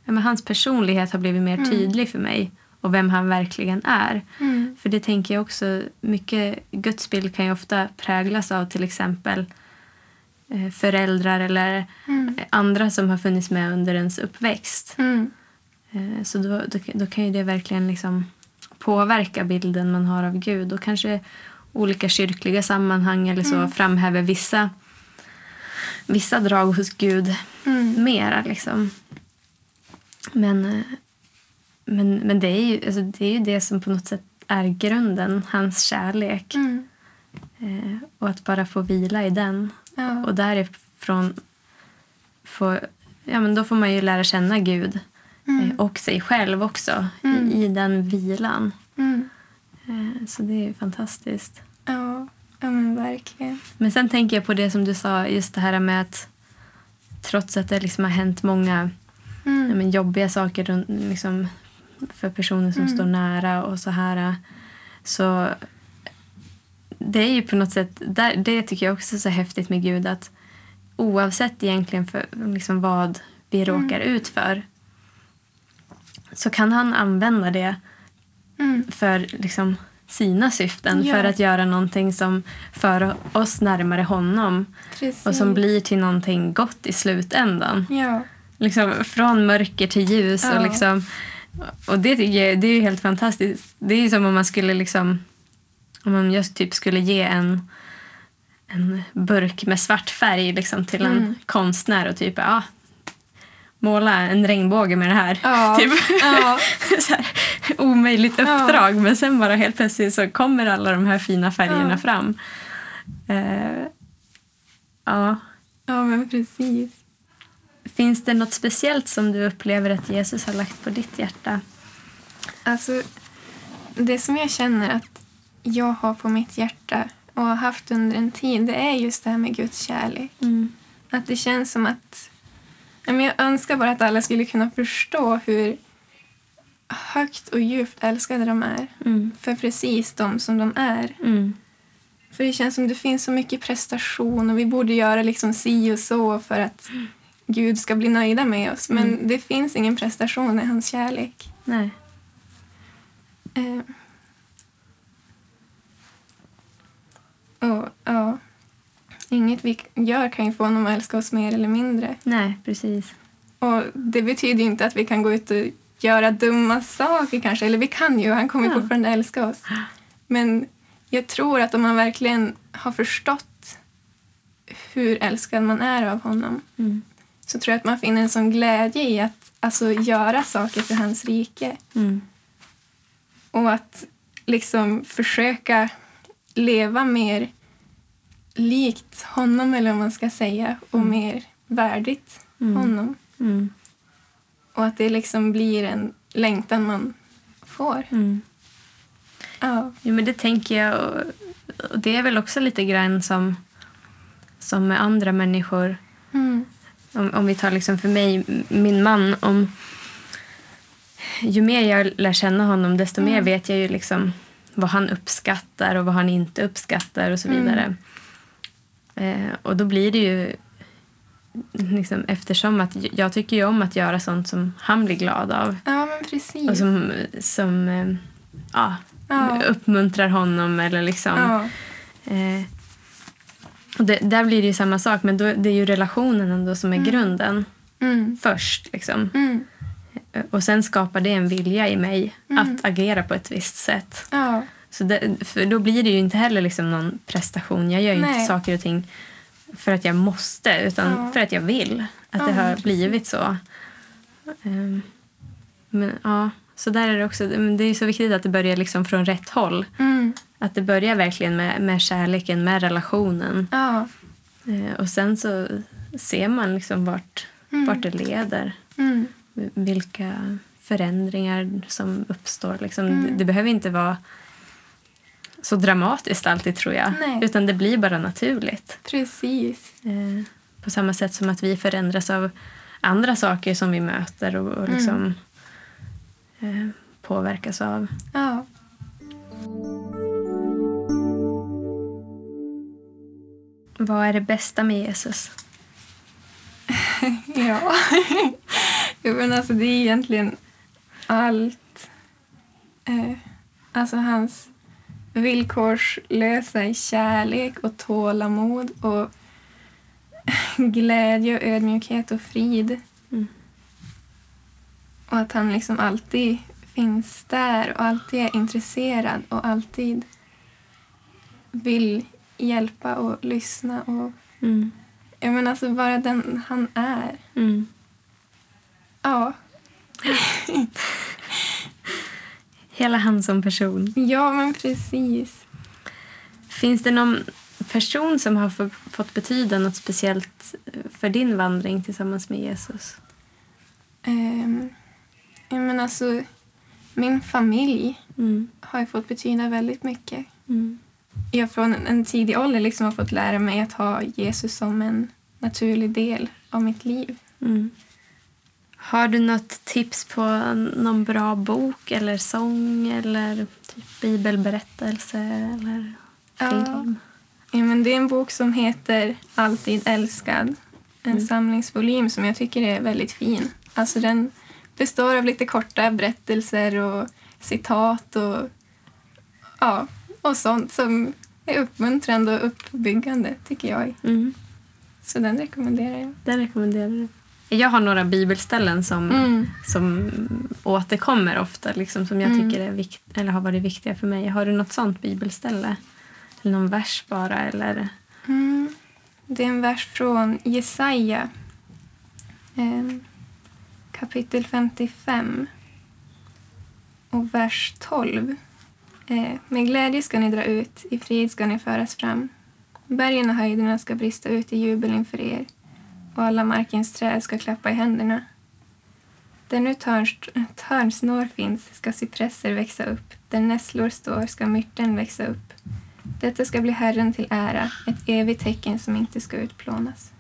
ja, 0.06 0.12
men 0.12 0.24
hans 0.24 0.46
personlighet 0.46 1.12
har 1.12 1.20
blivit 1.20 1.42
mer 1.42 1.58
Mm. 1.58 1.70
tydlig 1.70 2.10
för 2.10 2.20
mig 2.20 2.52
och 2.82 2.94
vem 2.94 3.10
han 3.10 3.28
verkligen 3.30 3.82
är. 3.86 4.22
Mm. 4.40 4.76
För 4.80 4.90
det 4.90 5.00
tänker 5.00 5.34
jag 5.34 5.42
också, 5.42 5.82
mycket 6.02 6.60
gudsbild 6.72 7.36
kan 7.36 7.46
ju 7.46 7.52
ofta 7.52 7.88
präglas 7.98 8.52
av 8.52 8.66
till 8.66 8.84
exempel 8.84 9.46
eh, 10.50 10.70
föräldrar 10.72 11.40
eller 11.40 11.86
Mm. 12.08 12.36
andra 12.50 12.90
som 12.90 13.10
har 13.10 13.18
funnits 13.18 13.50
med 13.52 13.72
under 13.74 13.96
ens 13.96 14.20
uppväxt. 14.20 14.96
Mm. 14.98 15.32
Eh, 15.92 16.24
Så 16.24 16.38
då, 16.38 16.62
då, 16.68 16.80
då 16.94 17.06
kan 17.06 17.26
ju 17.26 17.32
det 17.32 17.44
verkligen 17.44 17.88
liksom 17.88 18.26
påverka 18.80 19.44
bilden 19.44 19.92
man 19.92 20.06
har 20.06 20.24
av 20.24 20.38
Gud. 20.38 20.74
Och 20.74 20.82
kanske 20.82 21.20
olika 21.74 22.10
kyrkliga 22.10 22.64
sammanhang 22.64 23.30
eller 23.30 23.44
så 23.44 23.56
Mm. 23.56 23.72
framhäver 23.72 24.22
vissa, 24.22 24.70
vissa 26.08 26.40
drag 26.40 26.66
hos 26.66 26.90
Gud 26.90 27.36
Mm. 27.66 28.04
mera. 28.04 28.42
Liksom. 28.42 28.90
Men, 30.34 30.66
eh, 30.66 30.82
men, 31.86 32.16
men 32.16 32.40
det, 32.40 32.48
är 32.48 32.66
ju, 32.66 32.86
alltså 32.86 33.02
det 33.02 33.26
är 33.26 33.32
ju 33.32 33.40
det 33.40 33.62
som 33.62 33.82
på 33.82 33.90
något 33.90 34.08
sätt 34.08 34.24
är 34.48 34.68
grunden, 34.68 35.42
hans 35.50 35.84
kärlek. 35.84 36.56
Mm. 36.56 36.88
Eh, 37.60 37.98
och 38.18 38.30
att 38.30 38.44
bara 38.44 38.66
få 38.66 38.82
vila 38.82 39.26
i 39.26 39.30
den. 39.30 39.72
Ja. 39.96 40.26
Och 40.26 40.36
därifrån 40.36 41.34
få, 42.44 42.80
ja, 43.24 43.40
men 43.40 43.56
då 43.56 43.64
får 43.64 43.76
man 43.76 43.94
ju 43.94 44.02
lära 44.02 44.24
känna 44.24 44.60
Gud 44.60 45.00
Mm. 45.48 45.72
eh, 45.72 45.78
och 45.78 46.00
sig 46.00 46.22
själv 46.22 46.64
också 46.64 47.08
Mm. 47.24 47.52
i, 47.52 47.66
i 47.66 47.68
den 47.68 48.10
vilan. 48.10 48.72
Mm. 48.98 49.30
Eh, 49.88 50.26
Så 50.28 50.42
det 50.42 50.54
är 50.54 50.68
ju 50.68 50.74
fantastiskt. 50.74 51.62
Ja. 51.86 52.28
Ja, 52.62 52.72
men 52.72 52.96
verkligen. 52.96 53.60
Men 53.78 53.92
sen 53.92 54.10
tänker 54.10 54.38
jag 54.38 54.46
på 54.46 54.54
det 54.54 54.72
som 54.72 54.86
du 54.86 54.94
sa, 54.94 55.28
just 55.28 55.54
det 55.54 55.62
här 55.62 55.80
med 55.80 56.02
att 56.02 56.28
trots 57.22 57.58
att 57.58 57.70
det 57.70 57.80
liksom 57.80 58.04
har 58.04 58.12
hänt 58.12 58.44
många 58.44 58.90
ja, 59.44 59.52
Mm. 59.52 59.78
men, 59.78 59.92
jobbiga 59.92 60.30
saker 60.30 60.64
runt, 60.64 60.86
liksom, 60.90 61.48
för 62.14 62.30
personer 62.30 62.72
som 62.72 62.82
Mm. 62.82 62.94
står 62.96 63.06
nära 63.06 63.64
och 63.64 63.80
så 63.80 63.90
här 63.90 64.36
så 65.04 65.48
det 67.00 67.20
är 67.20 67.34
ju 67.34 67.42
på 67.42 67.56
något 67.56 67.72
sätt, 67.72 68.02
där, 68.08 68.36
det 68.36 68.62
tycker 68.62 68.86
jag 68.86 68.94
också 68.94 69.16
är 69.16 69.20
så 69.20 69.30
häftigt 69.30 69.70
med 69.70 69.82
Gud 69.84 70.08
att 70.08 70.32
oavsett 70.96 71.64
egentligen 71.64 72.08
för 72.08 72.26
liksom 72.54 72.82
vad 72.82 73.20
vi 73.50 73.62
Mm. 73.62 73.84
råkar 73.84 74.00
ut 74.00 74.28
för 74.28 74.64
så 76.34 76.50
kan 76.50 76.72
han 76.72 76.94
använda 76.94 77.52
det 77.52 77.76
Mm. 78.60 78.84
för 78.92 79.20
liksom 79.20 79.76
sina 80.12 80.52
syften 80.52 81.04
Ja. 81.06 81.16
för 81.16 81.24
att 81.24 81.40
göra 81.40 81.66
någonting 81.66 82.14
som 82.14 82.44
för 82.74 83.16
oss 83.32 83.62
närmare 83.62 84.02
honom 84.04 84.66
Precis. 85.00 85.26
och 85.26 85.36
som 85.36 85.54
blir 85.54 85.80
till 85.80 85.98
någonting 85.98 86.54
gott 86.54 86.78
i 86.86 86.94
slutändan. 86.94 87.86
Ja. 87.90 88.24
Liksom 88.58 88.94
från 89.04 89.46
mörker 89.46 89.88
till 89.88 90.04
ljus. 90.10 90.44
Ja. 90.44 90.58
Och, 90.58 90.64
liksom, 90.64 91.06
och 91.88 92.00
det 92.00 92.16
tycker 92.16 92.46
jag 92.48 92.60
det 92.62 92.68
är 92.68 92.76
ju 92.76 92.82
helt 92.82 93.02
fantastiskt. 93.02 93.76
Det 93.80 93.94
är 93.96 94.02
ju 94.02 94.10
som 94.10 94.26
om 94.26 94.34
man 94.34 94.46
skulle 94.46 94.74
liksom 94.74 95.20
om 96.04 96.12
man 96.12 96.32
just 96.32 96.56
typ 96.56 96.74
skulle 96.74 97.00
ge 97.00 97.22
en, 97.22 97.70
en 98.68 99.04
burk 99.14 99.66
med 99.66 99.80
svart 99.80 100.10
färg 100.10 100.54
liksom, 100.54 100.86
till 100.86 101.06
en 101.06 101.12
Mm. 101.18 101.36
konstnär 101.46 102.10
och 102.10 102.16
typ 102.18 102.38
ja, 102.38 102.64
måla 103.82 104.14
en 104.20 104.48
regnbåge 104.48 104.96
med 104.96 105.10
det 105.10 105.14
här. 105.16 105.40
Ja. 105.44 105.76
Typ. 105.80 105.92
Ja. 106.22 106.60
så 107.00 107.14
här, 107.14 107.26
omöjligt 107.78 108.34
Ja. 108.38 108.44
uppdrag 108.64 108.96
men 108.96 109.16
sen 109.16 109.40
bara 109.40 109.56
helt 109.56 109.76
plötsligt 109.78 110.14
så 110.14 110.30
kommer 110.30 110.66
alla 110.66 110.92
de 110.92 111.06
här 111.06 111.20
fina 111.20 111.52
färgerna 111.52 111.92
Ja. 111.92 111.98
fram. 111.98 112.38
Eh, 113.28 113.84
ja. 115.06 115.36
ja, 115.86 116.04
men 116.04 116.30
precis. 116.30 116.92
Finns 117.96 118.24
det 118.24 118.34
något 118.34 118.54
speciellt 118.54 119.08
som 119.08 119.32
du 119.32 119.46
upplever 119.46 119.90
att 119.90 120.10
Jesus 120.10 120.46
har 120.46 120.54
lagt 120.54 120.84
på 120.84 120.90
ditt 120.90 121.20
hjärta? 121.20 121.60
Alltså, 122.64 123.02
det 123.96 124.20
som 124.20 124.38
jag 124.38 124.50
känner 124.50 124.90
att 124.96 125.22
jag 125.64 125.94
har 126.02 126.14
på 126.14 126.30
mitt 126.30 126.58
hjärta 126.58 127.04
och 127.34 127.44
har 127.44 127.56
haft 127.56 127.92
under 127.92 128.18
en 128.18 128.32
tid, 128.32 128.66
det 128.66 128.76
är 128.76 128.92
just 128.94 129.24
det 129.24 129.30
här 129.30 129.38
med 129.38 129.56
Guds 129.56 129.82
kärlek. 129.82 130.32
Att 131.10 131.28
det 131.28 131.36
känns 131.36 131.72
som 131.72 131.86
att... 131.86 132.30
men 133.06 133.20
Jag 133.22 133.34
önskar 133.38 133.78
bara 133.78 133.92
att 133.92 134.02
alla 134.02 134.22
skulle 134.22 134.46
kunna 134.46 134.72
förstå 134.72 135.40
hur 135.46 135.78
högt 136.88 137.48
och 137.48 137.60
djupt 137.60 137.98
älskade 138.04 138.46
de 138.46 138.64
är. 138.64 138.88
Mm. 139.06 139.32
För 139.40 139.56
precis 139.56 140.14
de 140.14 140.40
som 140.40 140.58
de 140.58 140.74
är. 140.76 141.16
Mm. 141.20 141.54
För 142.32 142.44
det 142.44 142.54
känns 142.54 142.76
som 142.76 142.88
det 142.88 142.96
finns 142.96 143.24
så 143.24 143.32
mycket 143.32 143.62
prestation 143.62 144.50
och 144.50 144.60
vi 144.60 144.66
borde 144.66 144.94
göra 144.94 145.24
liksom 145.24 145.54
si 145.54 145.92
och 145.92 146.00
så 146.00 146.40
för 146.40 146.60
att 146.60 146.90
Gud 147.48 147.78
ska 147.80 147.96
bli 147.96 148.10
nöjda 148.10 148.46
med 148.46 148.72
oss. 148.72 148.90
Men 148.90 149.14
Mm. 149.14 149.28
det 149.28 149.40
finns 149.40 149.76
ingen 149.76 149.96
prestation 149.96 150.60
i 150.60 150.66
hans 150.66 150.88
kärlek. 150.88 151.50
Nej. 151.64 151.90
Eh. 153.54 153.80
Och 157.60 157.90
ja, 158.04 158.31
inget 159.32 159.66
vi 159.66 159.80
gör 159.96 160.30
kan 160.32 160.46
ju 160.46 160.52
få 160.54 160.64
honom 160.64 160.86
att 160.88 160.94
älska 160.94 161.18
oss 161.18 161.32
mer 161.32 161.54
eller 161.54 161.68
mindre. 161.68 162.16
Nej, 162.24 162.58
precis. 162.66 163.14
Och 163.60 163.84
det 163.94 164.22
betyder 164.22 164.60
ju 164.64 164.70
inte 164.70 164.86
att 164.86 164.96
vi 164.96 165.06
kan 165.06 165.22
gå 165.22 165.34
ut 165.34 165.52
och 165.52 165.58
göra 166.00 166.32
dumma 166.32 166.82
saker 166.82 167.40
kanske. 167.42 167.66
Eller 167.66 167.78
vi 167.78 167.88
kan 167.88 168.20
ju, 168.20 168.32
han 168.32 168.48
kommer 168.48 168.68
Ja. 168.68 168.74
fortfarande 168.74 169.10
älska 169.10 169.48
oss. 169.48 169.62
Men 170.28 170.66
jag 171.10 171.28
tror 171.28 171.60
att 171.62 171.74
om 171.74 171.82
man 171.82 171.96
verkligen 171.96 172.56
har 172.72 172.92
förstått 172.92 173.78
hur 174.94 175.24
älskad 175.24 175.64
man 175.64 175.82
är 175.82 176.06
av 176.12 176.22
honom 176.22 176.62
Mm. 176.78 177.02
så 177.46 177.60
tror 177.60 177.72
jag 177.74 177.78
att 177.80 177.86
man 177.86 178.00
finner 178.00 178.22
en 178.22 178.30
sån 178.30 178.52
glädje 178.52 179.10
i 179.10 179.20
att 179.20 179.52
alltså, 179.60 179.92
göra 179.92 180.44
saker 180.44 180.82
för 180.82 180.96
hans 180.96 181.26
rike. 181.26 181.78
Mm. 181.96 182.22
Och 183.52 183.72
att 183.72 184.06
liksom 184.46 185.04
försöka 185.06 185.90
leva 186.54 187.06
mer 187.06 187.50
likt 188.56 189.22
honom, 189.24 189.74
eller 189.74 189.92
vad 189.92 190.00
man 190.00 190.12
ska 190.12 190.30
säga, 190.30 190.76
och 190.90 191.00
Mm. 191.00 191.10
mer 191.10 191.44
värdigt 191.68 192.40
Mm. 192.62 192.76
honom. 192.76 193.16
Mm. 193.40 193.70
Och 194.74 194.86
att 194.86 194.98
det 194.98 195.10
liksom 195.10 195.52
blir 195.52 195.84
en 195.84 196.14
längtan 196.34 196.84
man 196.86 197.14
får. 197.62 198.04
Mm. 198.10 198.42
Ja. 199.60 199.92
Jo, 200.02 200.14
men 200.16 200.26
det 200.26 200.34
tänker 200.34 200.78
jag. 200.84 201.00
Och, 201.00 201.22
det 202.00 202.16
är 202.16 202.24
väl 202.24 202.38
också 202.38 202.60
lite 202.60 202.86
grann 202.86 203.22
som, 203.22 203.56
som 204.60 204.88
med 204.88 205.02
andra 205.02 205.32
människor. 205.32 205.98
Mm. 206.34 206.66
Om, 207.14 207.34
om 207.34 207.46
vi 207.46 207.56
tar 207.56 207.72
liksom 207.72 207.98
för 207.98 208.10
mig, 208.10 208.46
min 208.70 209.04
man. 209.04 209.36
Om, 209.40 209.72
ju 211.42 211.62
mer 211.62 211.82
jag 211.82 212.12
lär 212.18 212.34
känna 212.34 212.66
honom 212.66 212.98
desto 212.98 213.22
mer 213.22 213.32
Mm. 213.32 213.46
vet 213.46 213.70
jag 213.70 213.78
ju 213.78 213.88
liksom 213.88 214.32
vad 214.76 214.90
han 214.90 215.10
uppskattar 215.10 215.96
och 215.96 216.06
vad 216.06 216.14
han 216.14 216.30
inte 216.30 216.64
uppskattar 216.64 217.32
och 217.32 217.40
så 217.40 217.48
Mm. 217.48 217.96
Eh, 219.22 219.48
och 219.62 219.78
då 219.78 219.86
blir 219.86 220.12
det 220.12 220.18
ju 220.18 220.56
liksom, 221.74 222.24
eftersom 222.28 222.82
att 222.82 222.96
jag 223.14 223.34
tycker 223.34 223.56
ju 223.56 223.64
om 223.66 223.82
att 223.82 223.96
göra 223.96 224.20
sånt 224.20 224.48
som 224.48 224.74
han 224.80 225.06
blir 225.06 225.16
glad 225.16 225.52
av 225.52 225.76
Ja, 225.86 226.06
men 226.06 226.24
precis. 226.30 226.70
och 226.70 226.78
som, 226.78 227.12
som 227.40 227.88
eh, 227.90 228.16
ja, 228.74 228.96
ja. 229.28 229.62
uppmuntrar 229.68 230.28
honom 230.28 230.80
eller 230.80 231.02
liksom 231.02 231.32
Ja. 231.38 231.64
Eh, 232.34 232.62
och 234.00 234.06
det, 234.06 234.20
där 234.22 234.44
blir 234.46 234.62
det 234.62 234.68
ju 234.68 234.74
samma 234.74 235.00
sak, 235.00 235.24
men 235.24 235.38
då, 235.38 235.54
det 235.58 235.70
är 235.70 235.74
ju 235.74 235.86
relationen 235.86 236.52
ändå 236.52 236.76
som 236.76 236.94
är 236.94 236.98
Mm. 236.98 237.10
grunden 237.12 237.66
Mm. 238.00 238.38
först. 238.42 238.90
Liksom. 238.94 239.30
Mm. 239.34 239.64
Eh, 240.34 240.44
Och 240.50 240.64
sen 240.64 240.84
skapar 240.84 241.22
det 241.22 241.30
en 241.34 241.48
vilja 241.48 241.90
i 241.90 241.96
mig 241.98 242.36
Mm. 242.50 242.64
att 242.78 242.86
agera 242.86 243.24
på 243.24 243.34
ett 243.34 243.52
visst 243.52 243.76
sätt. 243.76 244.26
Ja. 244.32 244.64
Så 244.92 245.04
det, 245.04 245.36
för 245.46 245.66
då 245.66 245.80
blir 245.80 246.04
det 246.04 246.10
ju 246.10 246.18
inte 246.18 246.38
heller 246.38 246.62
liksom 246.62 246.92
någon 246.92 247.20
prestation. 247.26 247.92
Jag 247.92 248.02
gör 248.02 248.14
ju 248.14 248.20
inte 248.20 248.32
Nej. 248.32 248.48
saker 248.48 248.74
och 248.74 248.82
ting 248.82 249.08
för 249.74 249.92
att 249.92 250.06
jag 250.06 250.16
måste, 250.16 250.82
utan 250.84 251.12
Ja. 251.12 251.32
för 251.34 251.40
att 251.40 251.52
jag 251.52 251.62
vill. 251.62 252.06
Att 252.32 252.42
Ja, 252.42 252.48
det 252.48 252.54
har 252.54 252.76
blivit 252.76 253.28
så. 253.28 253.56
Ehm, 254.64 255.02
men 255.90 256.12
ja, 256.24 256.50
så 256.76 256.90
där 256.90 257.08
är 257.10 257.18
det 257.18 257.26
också. 257.26 257.44
men 257.44 257.78
Det 257.78 257.84
är 257.84 257.94
så 257.94 258.06
viktigt 258.06 258.32
att 258.34 258.44
det 258.44 258.50
börjar 258.50 258.76
liksom 258.76 259.06
från 259.06 259.26
rätt 259.26 259.50
håll. 259.50 259.86
Mm. 260.00 260.34
Att 260.60 260.76
det 260.76 260.82
börjar 260.82 261.16
verkligen 261.16 261.56
med, 261.56 261.82
med 261.82 262.02
kärleken, 262.02 262.64
med 262.64 262.82
relationen. 262.82 263.68
Ja. 263.72 264.08
Eh, 264.68 265.00
och 265.00 265.10
sen 265.10 265.38
så 265.38 265.68
ser 266.20 266.48
man 266.48 266.76
liksom 266.76 267.06
vart, 267.06 267.48
Mm. 267.72 267.86
vart 267.86 268.02
det 268.02 268.10
leder. 268.12 268.74
Mm. 268.98 269.28
Vilka 269.74 270.58
förändringar 270.82 271.82
som 271.88 272.26
uppstår. 272.28 272.78
Liksom. 272.82 273.06
Mm. 273.06 273.24
Det, 273.26 273.32
det 273.38 273.46
behöver 273.46 273.70
inte 273.70 273.90
vara 273.90 274.18
så 275.62 275.76
dramatiskt 275.76 276.48
alltid 276.48 276.76
tror 276.76 276.94
jag. 276.96 277.14
Nej. 277.20 277.40
Utan 277.42 277.66
det 277.66 277.74
blir 277.74 277.98
bara 277.98 278.18
naturligt. 278.20 278.98
Precis. 279.12 279.94
Eh, 280.04 280.44
på 280.84 280.90
samma 280.90 281.14
sätt 281.14 281.34
som 281.34 281.50
att 281.50 281.64
vi 281.64 281.78
förändras 281.78 282.30
av 282.30 282.50
andra 283.02 283.36
saker 283.36 283.74
som 283.76 283.92
vi 283.92 284.00
möter 284.00 284.56
och, 284.56 284.68
och 284.72 284.84
Mm. 284.88 284.98
liksom, 284.98 285.34
eh, 286.60 286.88
påverkas 287.22 287.82
av. 287.82 288.08
Ja. 288.34 288.66
Vad 293.98 294.26
är 294.28 294.34
det 294.34 294.42
bästa 294.42 294.84
med 294.84 294.98
Jesus? 295.00 295.52
Ja. 297.56 297.94
jo, 299.24 299.34
men 299.34 299.54
alltså 299.54 299.74
det 299.74 299.86
är 299.86 300.02
egentligen 300.02 300.56
allt. 301.28 302.10
Eh, 303.06 303.32
alltså 303.92 304.16
hans 304.18 304.68
villkorslösa 305.34 306.94
kärlek 306.94 307.80
och 307.80 307.98
tålamod 307.98 308.92
och 309.06 309.30
glädje 310.78 311.58
och 311.58 311.64
ödmjukhet 311.64 312.32
och 312.32 312.42
frid. 312.42 313.02
Mm. 313.32 313.48
Och 315.30 315.38
att 315.38 315.52
han 315.52 315.74
liksom 315.74 316.00
alltid 316.00 316.58
finns 316.94 317.44
där 317.44 317.92
och 317.92 318.02
alltid 318.02 318.40
är 318.40 318.56
intresserad 318.56 319.42
och 319.50 319.66
alltid 319.66 320.26
vill 321.72 322.26
hjälpa 322.58 323.16
och 323.16 323.46
lyssna 323.46 324.02
och 324.02 324.32
Mm. 324.64 324.92
jag 325.40 325.54
menar 325.54 325.72
alltså 325.72 325.90
bara 325.90 326.18
den 326.18 326.62
han 326.68 326.88
är. 326.94 327.38
Mm. 327.56 327.88
Ja, 329.22 329.54
Hela 332.92 333.18
han 333.18 333.44
som 333.44 333.62
person. 333.62 334.14
ja 334.16 334.54
men 334.54 334.74
precis. 334.74 335.66
Finns 336.70 337.04
det 337.04 337.12
någon 337.12 337.38
person 337.92 338.40
som 338.40 338.58
har 338.58 338.70
få- 338.70 338.90
fått 339.12 339.34
betyda 339.34 339.80
något 339.80 339.96
speciellt 339.96 340.76
för 341.12 341.30
din 341.30 341.58
vandring 341.58 342.04
tillsammans 342.04 342.50
med 342.50 342.60
Jesus? 342.60 343.16
Um, 344.28 344.90
men 345.70 346.00
alltså, 346.00 346.42
min 347.14 347.42
familj 347.42 348.20
Mm. 348.38 348.68
har 348.80 349.06
fått 349.06 349.28
betyda 349.28 349.70
väldigt 349.70 350.04
mycket. 350.04 350.46
Mm. 350.70 351.00
Jag 351.52 351.72
från 351.72 351.94
en 351.94 352.26
tidig 352.26 352.58
ålder 352.60 352.80
liksom 352.80 353.06
har 353.06 353.12
fått 353.14 353.32
lära 353.32 353.60
mig 353.60 353.80
att 353.80 353.94
ha 353.94 354.22
Jesus 354.24 354.76
som 354.78 355.02
en 355.02 355.28
naturlig 355.60 356.10
del 356.10 356.50
av 356.70 356.84
mitt 356.84 357.06
liv. 357.06 357.38
Mm. 357.62 357.90
Har 359.12 359.28
du 359.28 359.40
något 359.40 359.86
tips 359.86 360.26
på 360.26 360.42
någon 360.96 361.24
bra 361.24 361.56
bok 361.56 362.12
eller 362.12 362.38
sång 362.38 363.08
eller 363.08 363.56
typ 363.96 364.22
bibelberättelse 364.22 365.38
eller 365.40 366.14
Ja. 366.60 366.70
film? 366.70 367.16
Ja, 367.72 367.80
men 367.80 368.04
det 368.04 368.14
är 368.14 368.18
en 368.18 368.28
bok 368.28 368.52
som 368.52 368.74
heter 368.74 369.36
Alltid 369.56 370.02
älskad. 370.06 370.76
En 371.24 371.32
Mm. 371.32 371.48
samlingsvolym 371.48 372.30
som 372.30 372.46
jag 372.46 372.56
tycker 372.56 372.82
är 372.82 373.02
väldigt 373.02 373.32
fin. 373.32 373.72
Alltså 373.94 374.20
den 374.20 374.52
består 374.98 375.36
av 375.36 375.46
lite 375.46 375.66
korta 375.66 376.12
berättelser 376.12 376.96
och 376.96 377.28
citat 377.60 378.36
och, 378.36 378.70
ja, 379.80 380.08
och 380.42 380.58
sånt 380.58 380.92
som 380.92 381.34
är 381.66 381.78
uppmuntrande 381.80 382.60
och 382.60 382.68
uppbyggande 382.68 383.56
tycker 383.68 383.90
jag. 383.90 384.14
Mm. 384.24 384.54
Så 385.24 385.40
den 385.40 385.58
rekommenderar 385.58 386.20
jag. 386.20 386.34
Den 386.46 386.60
rekommenderar 386.60 387.10
du. 387.10 387.28
Jag 387.74 387.90
har 387.90 388.00
några 388.00 388.26
bibelställen 388.26 389.04
som, 389.04 389.32
Mm. 389.32 389.68
som 389.88 390.32
återkommer 390.84 391.60
ofta, 391.60 391.92
liksom, 391.96 392.26
som 392.28 392.42
jag 392.42 392.52
Mm. 392.52 392.70
tycker 392.70 392.84
är 392.88 392.92
vikt, 392.92 393.38
eller 393.38 393.52
har 393.52 393.62
varit 393.62 393.84
viktiga 393.84 394.16
för 394.16 394.28
mig. 394.28 394.48
Har 394.48 394.66
du 394.66 394.72
något 394.72 394.92
sånt 394.94 395.22
bibelställe? 395.22 395.96
Eller 396.62 396.72
någon 396.72 396.88
vers 396.88 397.24
bara? 397.28 397.60
Eller? 397.60 398.08
Mm. 398.48 398.90
Det 399.46 399.64
är 399.64 399.68
en 399.68 399.82
vers 399.82 400.06
från 400.08 400.60
Jesaja, 400.64 401.50
eh, 402.76 403.16
kapitel 404.12 404.66
55 404.66 405.68
och 407.30 407.54
vers 407.54 407.94
12. 408.00 408.56
Eh, 409.28 409.52
med 409.68 409.86
glädje 409.88 410.22
ska 410.22 410.40
ni 410.40 410.50
dra 410.52 410.64
ut, 410.64 411.06
i 411.12 411.20
frid 411.20 411.52
ska 411.52 411.66
ni 411.66 411.80
föras 411.80 412.16
fram. 412.16 412.50
Bergen 413.08 413.50
och 413.50 413.56
höjderna 413.56 413.98
ska 414.00 414.16
brista 414.16 414.50
ut 414.50 414.74
i 414.74 414.78
jubel 414.78 415.12
inför 415.14 415.42
er 415.42 415.66
och 416.36 416.44
alla 416.44 416.64
markens 416.64 417.14
träd 417.14 417.44
ska 417.44 417.58
klappa 417.58 417.90
i 417.90 417.94
händerna. 417.94 418.42
Där 419.68 419.80
nu 419.80 419.96
törnsnår 420.76 421.46
finns 421.56 421.94
ska 421.94 422.12
cypresser 422.12 422.74
växa 422.74 423.04
upp, 423.04 423.34
där 423.50 423.60
nässlor 423.60 424.10
står 424.10 424.46
ska 424.46 424.66
myrten 424.66 425.16
växa 425.16 425.46
upp. 425.46 425.74
Detta 426.24 426.66
ska 426.66 426.82
bli 426.82 426.92
Herren 426.92 427.34
till 427.34 427.48
ära, 427.50 427.92
ett 428.08 428.24
evigt 428.26 428.64
tecken 428.64 429.00
som 429.00 429.16
inte 429.16 429.42
ska 429.42 429.58
utplånas. 429.58 430.32